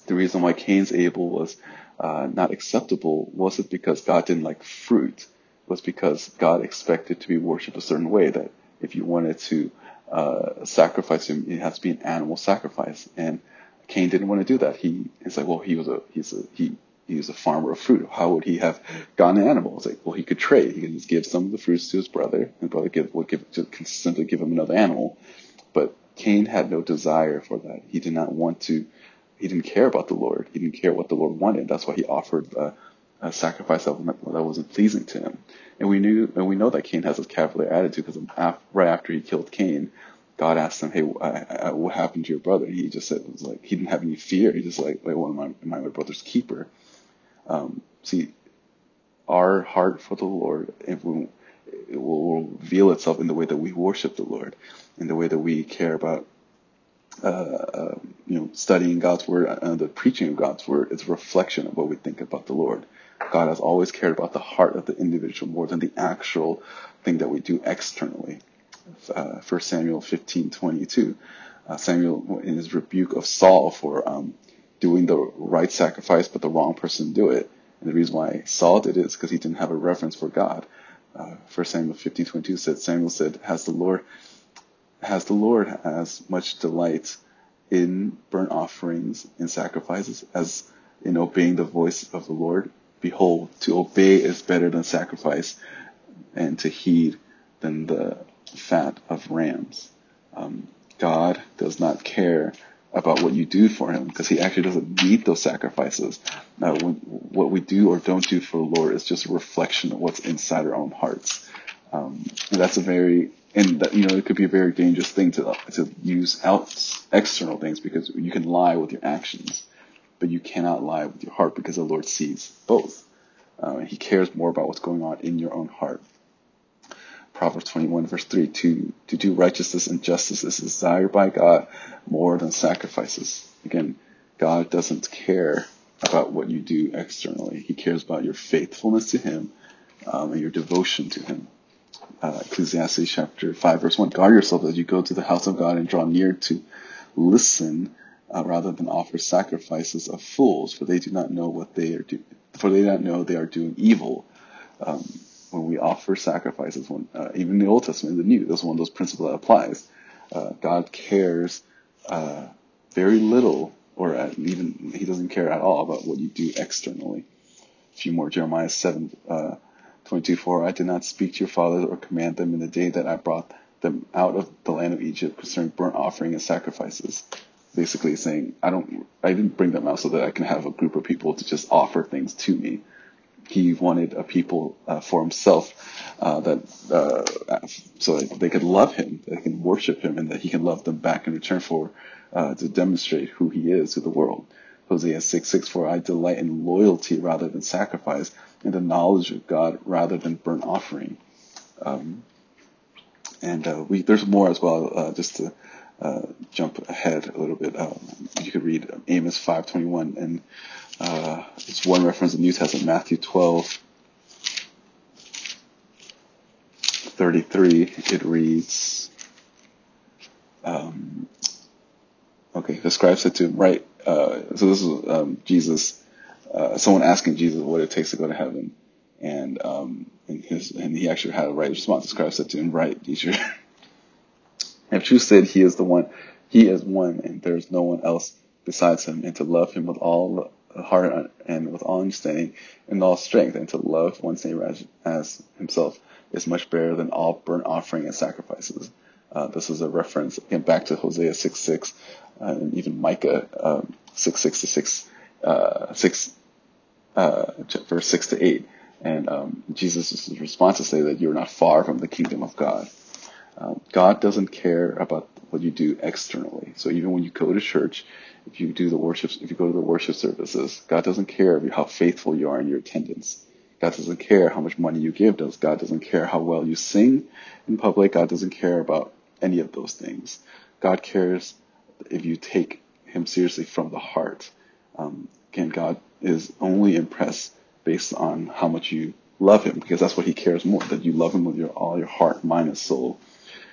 The 0.06 0.14
reason 0.14 0.40
why 0.40 0.54
Cain's 0.54 0.90
Abel 0.90 1.28
was 1.28 1.58
uh, 1.98 2.30
not 2.32 2.50
acceptable 2.50 3.30
wasn't 3.34 3.68
because 3.68 4.00
God 4.00 4.24
didn't 4.24 4.44
like 4.44 4.62
fruit, 4.62 5.20
it 5.20 5.28
was 5.68 5.82
because 5.82 6.30
God 6.38 6.64
expected 6.64 7.20
to 7.20 7.28
be 7.28 7.36
worshipped 7.36 7.76
a 7.76 7.82
certain 7.82 8.08
way 8.08 8.30
that 8.30 8.52
if 8.80 8.94
you 8.94 9.04
wanted 9.04 9.38
to 9.50 9.70
uh, 10.10 10.64
sacrifice 10.64 11.28
him, 11.28 11.44
it 11.46 11.58
has 11.58 11.74
to 11.74 11.82
be 11.82 11.90
an 11.90 12.00
animal 12.00 12.38
sacrifice. 12.38 13.06
And 13.18 13.40
Cain 13.86 14.08
didn't 14.08 14.28
want 14.28 14.40
to 14.40 14.50
do 14.50 14.56
that. 14.64 14.76
He, 14.76 15.10
it's 15.20 15.36
like, 15.36 15.46
well, 15.46 15.58
he 15.58 15.74
was 15.74 15.88
a, 15.88 16.00
he's 16.14 16.32
a, 16.32 16.44
he 16.54 16.74
he 17.10 17.16
was 17.16 17.28
a 17.28 17.34
farmer 17.34 17.72
of 17.72 17.78
fruit. 17.78 18.08
How 18.10 18.30
would 18.30 18.44
he 18.44 18.58
have 18.58 18.80
gotten 19.16 19.46
animals? 19.46 19.86
Like, 19.86 19.98
well, 20.04 20.14
he 20.14 20.22
could 20.22 20.38
trade. 20.38 20.74
He 20.74 20.80
could 20.80 20.92
just 20.92 21.08
give 21.08 21.26
some 21.26 21.46
of 21.46 21.52
the 21.52 21.58
fruits 21.58 21.90
to 21.90 21.96
his 21.96 22.08
brother, 22.08 22.50
and 22.60 22.70
brother 22.70 22.88
give, 22.88 23.14
would 23.14 23.28
give, 23.28 23.44
simply 23.84 24.24
give 24.24 24.40
him 24.40 24.52
another 24.52 24.74
animal. 24.74 25.18
But 25.72 25.94
Cain 26.16 26.46
had 26.46 26.70
no 26.70 26.82
desire 26.82 27.40
for 27.40 27.58
that. 27.58 27.82
He 27.88 28.00
did 28.00 28.12
not 28.12 28.32
want 28.32 28.60
to. 28.62 28.86
He 29.38 29.48
didn't 29.48 29.64
care 29.64 29.86
about 29.86 30.08
the 30.08 30.14
Lord. 30.14 30.48
He 30.52 30.58
didn't 30.58 30.80
care 30.80 30.92
what 30.92 31.08
the 31.08 31.14
Lord 31.14 31.38
wanted. 31.38 31.66
That's 31.66 31.86
why 31.86 31.94
he 31.94 32.04
offered 32.04 32.52
a, 32.54 32.74
a 33.22 33.32
sacrifice 33.32 33.84
that, 33.84 33.96
that 34.04 34.42
wasn't 34.42 34.72
pleasing 34.72 35.06
to 35.06 35.20
him. 35.20 35.38
And 35.78 35.88
we 35.88 35.98
knew, 35.98 36.30
and 36.36 36.46
we 36.46 36.56
know 36.56 36.70
that 36.70 36.84
Cain 36.84 37.02
has 37.04 37.16
this 37.16 37.26
cavalier 37.26 37.70
attitude 37.70 38.06
because 38.06 38.20
right 38.72 38.88
after 38.88 39.12
he 39.12 39.20
killed 39.20 39.50
Cain, 39.50 39.90
God 40.36 40.56
asked 40.58 40.82
him, 40.82 40.90
"Hey, 40.90 41.02
what 41.02 41.94
happened 41.94 42.24
to 42.26 42.30
your 42.30 42.38
brother?" 42.38 42.64
And 42.64 42.74
he 42.74 42.88
just 42.88 43.08
said, 43.08 43.18
"It 43.18 43.32
was 43.32 43.42
like 43.42 43.64
he 43.64 43.76
didn't 43.76 43.90
have 43.90 44.02
any 44.02 44.16
fear. 44.16 44.52
He 44.52 44.62
just 44.62 44.78
like, 44.78 45.00
like, 45.04 45.16
well, 45.16 45.28
am 45.28 45.40
I, 45.40 45.44
am 45.44 45.74
I 45.74 45.80
my 45.80 45.88
brother's 45.88 46.22
keeper?" 46.22 46.66
Um, 47.50 47.82
see, 48.04 48.32
our 49.28 49.62
heart 49.62 50.00
for 50.00 50.14
the 50.14 50.24
Lord 50.24 50.72
will, 51.02 51.28
it 51.90 52.00
will 52.00 52.44
reveal 52.44 52.92
itself 52.92 53.18
in 53.18 53.26
the 53.26 53.34
way 53.34 53.44
that 53.44 53.56
we 53.56 53.72
worship 53.72 54.16
the 54.16 54.22
Lord, 54.22 54.54
in 54.98 55.08
the 55.08 55.16
way 55.16 55.26
that 55.26 55.38
we 55.38 55.64
care 55.64 55.94
about, 55.94 56.26
uh, 57.24 57.26
uh, 57.26 57.98
you 58.28 58.38
know, 58.38 58.50
studying 58.52 59.00
God's 59.00 59.26
word 59.26 59.58
and 59.62 59.78
the 59.80 59.88
preaching 59.88 60.28
of 60.28 60.36
God's 60.36 60.66
word. 60.68 60.88
It's 60.92 61.08
a 61.08 61.10
reflection 61.10 61.66
of 61.66 61.76
what 61.76 61.88
we 61.88 61.96
think 61.96 62.20
about 62.20 62.46
the 62.46 62.52
Lord. 62.52 62.86
God 63.32 63.48
has 63.48 63.58
always 63.58 63.90
cared 63.90 64.16
about 64.16 64.32
the 64.32 64.38
heart 64.38 64.76
of 64.76 64.86
the 64.86 64.96
individual 64.96 65.52
more 65.52 65.66
than 65.66 65.80
the 65.80 65.92
actual 65.96 66.62
thing 67.02 67.18
that 67.18 67.28
we 67.28 67.40
do 67.40 67.60
externally. 67.64 68.38
Uh, 69.12 69.40
1 69.40 69.60
Samuel 69.60 70.00
15:22. 70.00 71.16
Uh, 71.68 71.76
Samuel, 71.76 72.40
in 72.42 72.56
his 72.56 72.74
rebuke 72.74 73.12
of 73.12 73.26
Saul 73.26 73.70
for 73.70 74.08
um, 74.08 74.34
doing 74.80 75.06
the 75.06 75.16
right 75.36 75.70
sacrifice, 75.70 76.26
but 76.26 76.42
the 76.42 76.48
wrong 76.48 76.74
person 76.74 77.12
do 77.12 77.30
it. 77.30 77.50
And 77.80 77.88
the 77.88 77.94
reason 77.94 78.16
why 78.16 78.42
Saul 78.46 78.80
did 78.80 78.96
it 78.96 79.06
is 79.06 79.14
because 79.14 79.30
he 79.30 79.38
didn't 79.38 79.58
have 79.58 79.70
a 79.70 79.76
reverence 79.76 80.16
for 80.16 80.28
God. 80.28 80.66
Uh, 81.14 81.36
1 81.54 81.64
Samuel 81.66 81.94
15:22 81.94 82.58
said 82.58 82.78
Samuel 82.78 83.10
said, 83.10 83.38
"Has 83.42 83.64
the 83.64 83.72
Lord 83.72 84.04
has 85.02 85.24
the 85.24 85.34
Lord 85.34 85.68
as 85.82 86.22
much 86.28 86.58
delight 86.58 87.16
in 87.70 88.18
burnt 88.30 88.50
offerings 88.50 89.26
and 89.38 89.50
sacrifices 89.50 90.24
as 90.34 90.70
in 91.02 91.16
obeying 91.16 91.56
the 91.56 91.64
voice 91.64 92.12
of 92.12 92.26
the 92.26 92.32
Lord? 92.32 92.70
Behold, 93.00 93.48
to 93.60 93.78
obey 93.78 94.16
is 94.16 94.42
better 94.42 94.68
than 94.68 94.84
sacrifice, 94.84 95.56
and 96.34 96.58
to 96.58 96.68
heed 96.68 97.18
than 97.60 97.86
the 97.86 98.18
fat 98.54 98.98
of 99.08 99.30
rams." 99.30 99.90
Um, 100.34 100.68
God 100.98 101.40
does 101.56 101.80
not 101.80 102.04
care 102.04 102.52
about 102.92 103.22
what 103.22 103.32
you 103.32 103.46
do 103.46 103.68
for 103.68 103.92
him 103.92 104.04
because 104.04 104.28
he 104.28 104.40
actually 104.40 104.64
doesn't 104.64 105.02
need 105.02 105.24
those 105.24 105.40
sacrifices. 105.40 106.18
When, 106.58 106.94
what 106.94 107.50
we 107.50 107.60
do 107.60 107.90
or 107.90 107.98
don't 107.98 108.26
do 108.28 108.40
for 108.40 108.56
the 108.58 108.80
Lord 108.80 108.94
is 108.94 109.04
just 109.04 109.26
a 109.26 109.32
reflection 109.32 109.92
of 109.92 110.00
what's 110.00 110.20
inside 110.20 110.66
our 110.66 110.74
own 110.74 110.90
hearts. 110.90 111.48
Um, 111.92 112.24
that's 112.50 112.76
a 112.76 112.80
very, 112.80 113.30
and 113.54 113.80
that, 113.80 113.94
you 113.94 114.06
know, 114.06 114.16
it 114.16 114.26
could 114.26 114.36
be 114.36 114.44
a 114.44 114.48
very 114.48 114.72
dangerous 114.72 115.10
thing 115.10 115.30
to, 115.32 115.54
to 115.72 115.88
use 116.02 116.44
out 116.44 116.74
external 117.12 117.58
things 117.58 117.80
because 117.80 118.10
you 118.10 118.30
can 118.30 118.44
lie 118.44 118.76
with 118.76 118.92
your 118.92 119.04
actions, 119.04 119.64
but 120.18 120.28
you 120.28 120.40
cannot 120.40 120.82
lie 120.82 121.06
with 121.06 121.22
your 121.22 121.32
heart 121.32 121.54
because 121.54 121.76
the 121.76 121.82
Lord 121.82 122.06
sees 122.06 122.50
both. 122.66 123.04
Uh, 123.58 123.78
he 123.78 123.96
cares 123.96 124.34
more 124.34 124.50
about 124.50 124.66
what's 124.66 124.80
going 124.80 125.02
on 125.02 125.20
in 125.20 125.38
your 125.38 125.52
own 125.52 125.68
heart. 125.68 126.02
Proverbs 127.40 127.70
21 127.70 128.06
verse 128.06 128.24
3, 128.24 128.48
to, 128.48 128.92
to 129.06 129.16
do 129.16 129.32
righteousness 129.32 129.86
and 129.86 130.02
justice 130.02 130.44
is 130.44 130.58
desired 130.58 131.10
by 131.10 131.30
God 131.30 131.68
more 132.06 132.36
than 132.36 132.50
sacrifices. 132.50 133.50
Again, 133.64 133.96
God 134.36 134.68
doesn't 134.68 135.10
care 135.10 135.64
about 136.02 136.32
what 136.32 136.50
you 136.50 136.60
do 136.60 136.90
externally. 136.92 137.60
He 137.60 137.72
cares 137.72 138.02
about 138.04 138.24
your 138.24 138.34
faithfulness 138.34 139.12
to 139.12 139.18
Him 139.18 139.52
um, 140.06 140.32
and 140.32 140.40
your 140.42 140.50
devotion 140.50 141.08
to 141.08 141.22
Him. 141.22 141.48
Uh, 142.20 142.42
Ecclesiastes 142.44 143.10
chapter 143.10 143.54
5 143.54 143.80
verse 143.80 143.98
1, 143.98 144.10
guard 144.10 144.34
yourself 144.34 144.64
as 144.64 144.76
you 144.76 144.84
go 144.84 145.00
to 145.00 145.14
the 145.14 145.22
house 145.22 145.46
of 145.46 145.56
God 145.56 145.78
and 145.78 145.88
draw 145.88 146.04
near 146.04 146.34
to 146.34 146.62
listen 147.16 147.94
uh, 148.34 148.44
rather 148.44 148.70
than 148.70 148.86
offer 148.86 149.16
sacrifices 149.16 150.08
of 150.08 150.20
fools, 150.20 150.74
for 150.74 150.84
they 150.84 150.98
do 150.98 151.10
not 151.10 151.30
know 151.30 151.48
what 151.48 151.74
they 151.74 151.94
are 151.94 152.02
doing, 152.02 152.24
for 152.58 152.68
they 152.68 152.80
do 152.80 152.86
not 152.88 153.00
know 153.00 153.24
they 153.24 153.36
are 153.36 153.46
doing 153.46 153.74
evil. 153.78 154.26
Um, 154.78 155.02
when 155.50 155.66
we 155.66 155.78
offer 155.78 156.16
sacrifices, 156.16 156.88
when, 156.88 157.08
uh, 157.14 157.28
even 157.34 157.58
the 157.58 157.66
Old 157.66 157.84
Testament 157.84 158.16
the 158.16 158.22
New, 158.22 158.46
that's 158.46 158.62
one 158.62 158.74
of 158.74 158.78
those 158.78 158.90
principles 158.90 159.28
that 159.28 159.34
applies. 159.34 159.86
Uh, 160.32 160.50
God 160.60 160.92
cares 160.92 161.62
uh, 162.08 162.46
very 162.94 163.18
little, 163.18 163.74
or 163.96 164.30
even 164.38 164.92
He 164.94 165.04
doesn't 165.04 165.30
care 165.30 165.50
at 165.50 165.60
all 165.60 165.82
about 165.82 166.06
what 166.06 166.18
you 166.18 166.28
do 166.28 166.52
externally. 166.56 167.24
A 167.94 167.96
few 167.96 168.12
more, 168.12 168.30
Jeremiah 168.30 168.68
7, 168.68 169.16
uh, 169.28 169.54
22, 170.06 170.36
For 170.36 170.64
I 170.64 170.72
did 170.72 170.86
not 170.86 171.04
speak 171.04 171.34
to 171.34 171.40
your 171.40 171.48
fathers 171.48 171.84
or 171.84 171.96
command 171.96 172.36
them 172.36 172.54
in 172.54 172.60
the 172.60 172.68
day 172.68 172.90
that 172.90 173.06
I 173.06 173.16
brought 173.16 173.52
them 173.80 174.06
out 174.14 174.36
of 174.36 174.50
the 174.64 174.72
land 174.72 174.92
of 174.92 175.02
Egypt 175.02 175.38
concerning 175.38 175.70
burnt 175.70 175.94
offering 175.94 176.32
and 176.32 176.42
sacrifices. 176.42 177.24
Basically 177.74 178.16
saying, 178.16 178.54
I 178.62 178.70
don't, 178.70 179.06
I 179.22 179.32
didn't 179.32 179.56
bring 179.56 179.70
them 179.70 179.86
out 179.86 180.00
so 180.00 180.10
that 180.10 180.24
I 180.24 180.32
can 180.32 180.44
have 180.44 180.66
a 180.66 180.70
group 180.70 180.96
of 180.96 181.04
people 181.04 181.34
to 181.34 181.44
just 181.44 181.70
offer 181.70 182.02
things 182.02 182.34
to 182.34 182.54
me 182.54 182.80
he 183.50 183.74
wanted 183.74 184.14
a 184.14 184.22
people 184.22 184.76
uh, 184.86 185.00
for 185.00 185.20
himself 185.20 186.14
uh, 186.20 186.38
that 186.40 186.58
uh, 186.92 187.66
so 187.98 188.18
that 188.18 188.38
they 188.38 188.48
could 188.48 188.62
love 188.62 188.94
him, 188.94 189.22
they 189.26 189.36
can 189.36 189.62
worship 189.62 190.00
him, 190.02 190.18
and 190.18 190.30
that 190.30 190.40
he 190.40 190.48
can 190.48 190.62
love 190.62 190.84
them 190.84 190.96
back 190.96 191.26
in 191.26 191.32
return 191.32 191.58
for 191.58 191.90
uh, 192.32 192.54
to 192.54 192.68
demonstrate 192.68 193.28
who 193.30 193.48
he 193.48 193.72
is 193.72 193.94
to 193.94 194.00
the 194.00 194.08
world. 194.08 194.46
Hosea 194.88 195.20
6 195.20 195.48
6 195.48 195.68
For 195.68 195.88
I 195.88 195.98
delight 195.98 196.38
in 196.38 196.64
loyalty 196.64 197.18
rather 197.18 197.48
than 197.48 197.62
sacrifice, 197.62 198.30
in 198.64 198.70
the 198.70 198.80
knowledge 198.80 199.32
of 199.32 199.46
God 199.46 199.80
rather 199.84 200.16
than 200.16 200.34
burnt 200.36 200.64
offering. 200.64 201.16
Um, 201.82 202.22
and 203.42 203.66
uh, 203.66 203.84
we 203.88 204.02
there's 204.02 204.26
more 204.26 204.48
as 204.48 204.62
well. 204.62 204.92
Uh, 204.94 205.12
just 205.12 205.36
to 205.36 205.52
jump 206.52 206.88
ahead 206.88 207.28
a 207.28 207.38
little 207.38 207.56
bit, 207.56 207.78
um, 207.78 207.98
you 208.42 208.52
could 208.52 208.62
read 208.62 208.88
Amos 209.08 209.44
5:21 209.44 210.16
and 210.16 210.40
uh, 211.00 211.42
it's 211.56 211.86
one 211.86 212.04
reference 212.04 212.34
in 212.34 212.40
the 212.40 212.46
New 212.46 212.52
Testament, 212.52 212.86
Matthew 212.86 213.16
12, 213.16 213.78
33. 216.82 217.82
It 217.82 218.22
reads, 218.22 219.10
um, 220.62 221.26
okay, 222.54 222.74
the 222.74 222.90
scribe 222.90 223.16
said 223.16 223.34
to 223.36 223.44
him, 223.44 223.56
right, 223.56 223.86
uh, 224.06 224.40
so 224.56 224.66
this 224.66 224.82
is 224.82 225.08
um, 225.08 225.40
Jesus, 225.46 226.02
uh, 226.52 226.76
someone 226.76 227.02
asking 227.02 227.36
Jesus 227.36 227.62
what 227.62 227.80
it 227.80 227.90
takes 227.90 228.10
to 228.10 228.16
go 228.16 228.26
to 228.26 228.34
heaven. 228.34 228.74
And, 229.22 229.64
um, 229.64 230.10
and, 230.28 230.44
his, 230.44 230.70
and 230.70 230.96
he 230.96 231.08
actually 231.08 231.32
had 231.32 231.48
a 231.48 231.52
right 231.52 231.70
response. 231.70 232.04
The 232.04 232.08
scribe 232.10 232.32
said 232.34 232.50
to 232.50 232.58
him, 232.58 232.72
right, 232.72 233.02
teacher. 233.02 233.32
if 234.90 235.04
truth 235.04 235.22
said 235.22 235.44
he 235.44 235.62
is 235.62 235.76
the 235.76 235.84
one, 235.84 236.10
he 236.48 236.68
is 236.68 236.84
one, 236.84 237.22
and 237.24 237.40
there 237.40 237.56
is 237.56 237.70
no 237.70 237.82
one 237.82 238.02
else 238.02 238.34
besides 238.66 239.04
him, 239.04 239.24
and 239.24 239.34
to 239.36 239.44
love 239.44 239.72
him 239.72 239.86
with 239.86 239.96
all 239.98 240.52
heart 240.76 241.30
and 241.46 241.72
with 241.72 241.82
all 241.82 242.00
understanding 242.00 242.54
and 242.88 243.02
all 243.02 243.16
strength, 243.16 243.56
and 243.56 243.68
to 243.70 243.76
love 243.76 244.22
one's 244.22 244.44
neighbor 244.44 244.74
as, 245.04 245.42
himself 245.58 245.98
is 246.32 246.46
much 246.46 246.70
better 246.70 246.94
than 246.94 247.10
all 247.10 247.42
burnt 247.44 247.66
offering 247.66 248.04
and 248.04 248.14
sacrifices. 248.14 248.90
Uh, 249.32 249.46
this 249.48 249.70
is 249.70 249.80
a 249.80 249.88
reference 249.88 250.38
again 250.38 250.62
back 250.62 250.86
to 250.86 250.96
Hosea 250.96 251.34
6 251.34 251.58
6 251.58 251.94
uh, 252.40 252.44
and 252.46 252.74
even 252.74 253.00
Micah 253.00 253.48
um, 253.60 253.94
6 254.14 254.40
6 254.40 254.60
to 254.60 254.66
6, 254.66 255.10
uh, 255.44 255.92
6 255.92 256.32
uh, 257.16 257.52
verse 257.88 258.06
6 258.06 258.26
to 258.28 258.44
8. 258.44 258.68
And 259.02 259.28
um, 259.28 259.62
Jesus' 259.72 260.28
response 260.28 260.76
to 260.76 260.84
say 260.84 261.00
that 261.02 261.20
you're 261.20 261.34
not 261.34 261.50
far 261.50 261.84
from 261.84 261.98
the 261.98 262.08
kingdom 262.08 262.42
of 262.42 262.54
God. 262.56 262.88
Um, 263.56 263.80
God 263.92 264.20
doesn't 264.20 264.48
care 264.48 264.90
about 264.92 265.29
what 265.50 265.62
you 265.62 265.70
do 265.70 265.98
externally. 266.02 266.72
So 266.76 266.90
even 266.90 267.12
when 267.12 267.22
you 267.22 267.30
go 267.30 267.52
to 267.52 267.60
church, 267.60 268.04
if 268.46 268.60
you 268.60 268.72
do 268.72 268.88
the 268.88 268.96
worship, 268.96 269.30
if 269.40 269.50
you 269.50 269.56
go 269.56 269.66
to 269.66 269.72
the 269.72 269.80
worship 269.80 270.16
services, 270.16 270.82
God 270.88 271.04
doesn't 271.04 271.26
care 271.26 271.60
how 271.70 271.84
faithful 271.84 272.34
you 272.34 272.50
are 272.50 272.60
in 272.60 272.68
your 272.68 272.78
attendance. 272.78 273.44
God 273.80 273.94
doesn't 273.96 274.18
care 274.18 274.48
how 274.50 274.60
much 274.60 274.78
money 274.78 275.00
you 275.00 275.10
give. 275.10 275.38
Does 275.38 275.56
God 275.56 275.80
doesn't 275.80 276.00
care 276.00 276.26
how 276.26 276.40
well 276.40 276.66
you 276.66 276.76
sing 276.76 277.24
in 277.66 277.78
public. 277.78 278.12
God 278.12 278.28
doesn't 278.28 278.50
care 278.50 278.78
about 278.78 279.12
any 279.40 279.60
of 279.60 279.72
those 279.72 279.94
things. 279.94 280.38
God 280.80 281.02
cares 281.02 281.54
if 282.10 282.24
you 282.24 282.36
take 282.36 282.82
Him 283.06 283.26
seriously 283.26 283.64
from 283.64 283.90
the 283.90 283.98
heart. 283.98 284.50
Um, 284.96 285.28
again, 285.52 285.70
God 285.70 285.98
is 286.20 286.52
only 286.60 286.96
impressed 286.96 287.54
based 287.84 288.12
on 288.12 288.46
how 288.46 288.68
much 288.68 288.92
you 288.92 289.14
love 289.38 289.64
Him, 289.64 289.78
because 289.78 290.00
that's 290.00 290.16
what 290.16 290.26
He 290.26 290.34
cares 290.34 290.64
more. 290.64 290.82
That 290.82 291.04
you 291.04 291.12
love 291.12 291.34
Him 291.34 291.44
with 291.44 291.56
your 291.56 291.68
all 291.68 291.96
your 291.98 292.06
heart, 292.06 292.44
mind, 292.44 292.68
and 292.68 292.78
soul. 292.78 293.18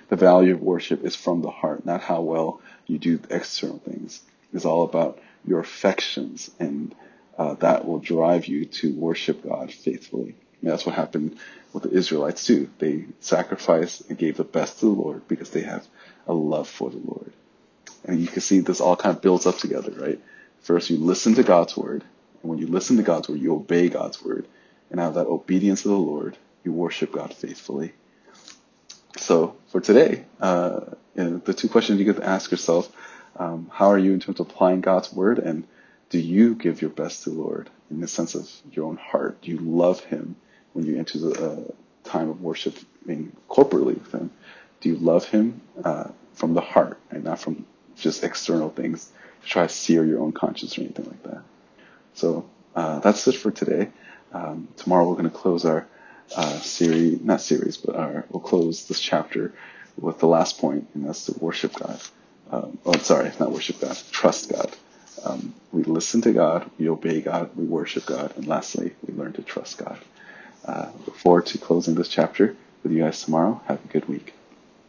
The 0.09 0.15
value 0.17 0.53
of 0.53 0.61
worship 0.61 1.05
is 1.05 1.15
from 1.15 1.41
the 1.41 1.51
heart, 1.51 1.85
not 1.85 2.01
how 2.01 2.21
well 2.21 2.61
you 2.87 2.97
do 2.99 3.19
external 3.29 3.79
things 3.79 4.21
It's 4.53 4.65
all 4.65 4.83
about 4.83 5.19
your 5.45 5.59
affections, 5.59 6.51
and 6.59 6.95
uh, 7.37 7.55
that 7.55 7.85
will 7.87 7.99
drive 7.99 8.47
you 8.47 8.65
to 8.65 8.93
worship 8.93 9.43
God 9.43 9.71
faithfully. 9.73 10.35
And 10.61 10.71
that's 10.71 10.85
what 10.85 10.95
happened 10.95 11.37
with 11.73 11.83
the 11.83 11.91
Israelites 11.91 12.45
too. 12.45 12.69
They 12.79 13.05
sacrificed 13.19 14.09
and 14.09 14.17
gave 14.17 14.37
the 14.37 14.43
best 14.43 14.79
to 14.79 14.85
the 14.85 14.91
Lord 14.91 15.27
because 15.27 15.51
they 15.51 15.61
have 15.61 15.87
a 16.27 16.33
love 16.33 16.69
for 16.69 16.89
the 16.89 16.97
Lord. 17.05 17.33
And 18.05 18.19
you 18.19 18.27
can 18.27 18.41
see 18.41 18.59
this 18.61 18.81
all 18.81 18.95
kind 18.95 19.15
of 19.15 19.21
builds 19.21 19.45
up 19.47 19.57
together, 19.57 19.91
right? 19.91 20.19
First, 20.61 20.89
you 20.89 20.97
listen 20.97 21.35
to 21.35 21.43
God's 21.43 21.77
word, 21.77 22.03
and 22.41 22.49
when 22.49 22.59
you 22.59 22.67
listen 22.67 22.97
to 22.97 23.03
God's 23.03 23.29
word, 23.29 23.39
you 23.41 23.55
obey 23.55 23.89
God's 23.89 24.23
word, 24.23 24.47
and 24.91 24.99
out 24.99 25.09
of 25.09 25.15
that 25.15 25.27
obedience 25.27 25.83
to 25.83 25.89
the 25.89 25.95
Lord, 25.95 26.37
you 26.63 26.73
worship 26.73 27.11
God 27.13 27.33
faithfully. 27.33 27.93
So 29.19 29.55
for 29.67 29.81
today, 29.81 30.25
uh, 30.39 30.81
you 31.15 31.23
know, 31.23 31.37
the 31.37 31.53
two 31.53 31.69
questions 31.69 31.99
you 31.99 32.05
get 32.05 32.17
to 32.17 32.27
ask 32.27 32.51
yourself 32.51 32.91
um, 33.37 33.69
how 33.71 33.91
are 33.91 33.97
you 33.97 34.13
in 34.13 34.19
terms 34.19 34.39
of 34.39 34.49
applying 34.49 34.81
God's 34.81 35.13
word? 35.13 35.39
And 35.39 35.65
do 36.09 36.19
you 36.19 36.55
give 36.55 36.81
your 36.81 36.89
best 36.89 37.23
to 37.23 37.29
the 37.29 37.35
Lord 37.35 37.69
in 37.91 38.01
the 38.01 38.07
sense 38.07 38.35
of 38.35 38.49
your 38.71 38.85
own 38.85 38.97
heart? 38.97 39.41
Do 39.41 39.51
you 39.51 39.57
love 39.57 39.99
Him 40.01 40.35
when 40.73 40.85
you 40.85 40.97
enter 40.97 41.19
the 41.19 41.51
uh, 41.51 41.71
time 42.03 42.29
of 42.29 42.41
worshiping 42.41 43.35
corporately 43.49 43.99
with 43.99 44.11
Him? 44.11 44.31
Do 44.81 44.89
you 44.89 44.95
love 44.95 45.25
Him 45.25 45.61
uh, 45.83 46.09
from 46.33 46.53
the 46.53 46.61
heart 46.61 46.99
and 47.11 47.23
not 47.23 47.39
from 47.39 47.65
just 47.95 48.23
external 48.23 48.69
things 48.69 49.11
to 49.41 49.47
try 49.47 49.63
to 49.63 49.73
sear 49.73 50.03
your 50.05 50.19
own 50.19 50.31
conscience 50.31 50.77
or 50.77 50.81
anything 50.81 51.05
like 51.05 51.23
that? 51.23 51.41
So 52.13 52.49
uh, 52.75 52.99
that's 52.99 53.27
it 53.27 53.35
for 53.35 53.51
today. 53.51 53.89
Um, 54.33 54.67
tomorrow 54.77 55.07
we're 55.07 55.15
going 55.15 55.29
to 55.29 55.35
close 55.35 55.65
our 55.65 55.87
uh, 56.35 56.59
series, 56.59 57.21
not 57.21 57.41
series, 57.41 57.77
but 57.77 57.95
our, 57.95 58.25
we'll 58.29 58.41
close 58.41 58.87
this 58.87 58.99
chapter 58.99 59.53
with 59.99 60.19
the 60.19 60.27
last 60.27 60.59
point, 60.59 60.87
and 60.93 61.05
that's 61.05 61.25
to 61.25 61.33
worship 61.39 61.73
God 61.73 61.99
um, 62.51 62.77
oh, 62.85 62.97
sorry, 62.97 63.31
not 63.39 63.51
worship 63.51 63.79
God, 63.81 63.97
trust 64.11 64.51
God. 64.51 64.71
Um, 65.23 65.53
we 65.71 65.83
listen 65.83 66.21
to 66.21 66.31
God, 66.31 66.69
we 66.77 66.87
obey 66.89 67.21
God, 67.21 67.49
we 67.55 67.65
worship 67.65 68.05
God, 68.05 68.33
and 68.37 68.47
lastly, 68.47 68.93
we 69.05 69.13
learn 69.13 69.33
to 69.33 69.41
trust 69.41 69.77
God. 69.77 69.99
Uh, 70.63 70.89
look 71.05 71.15
forward 71.17 71.45
to 71.47 71.57
closing 71.57 71.95
this 71.95 72.07
chapter 72.09 72.55
with 72.83 72.91
you 72.91 73.03
guys 73.03 73.21
tomorrow. 73.23 73.61
Have 73.67 73.83
a 73.83 73.87
good 73.87 74.07
week. 74.07 74.33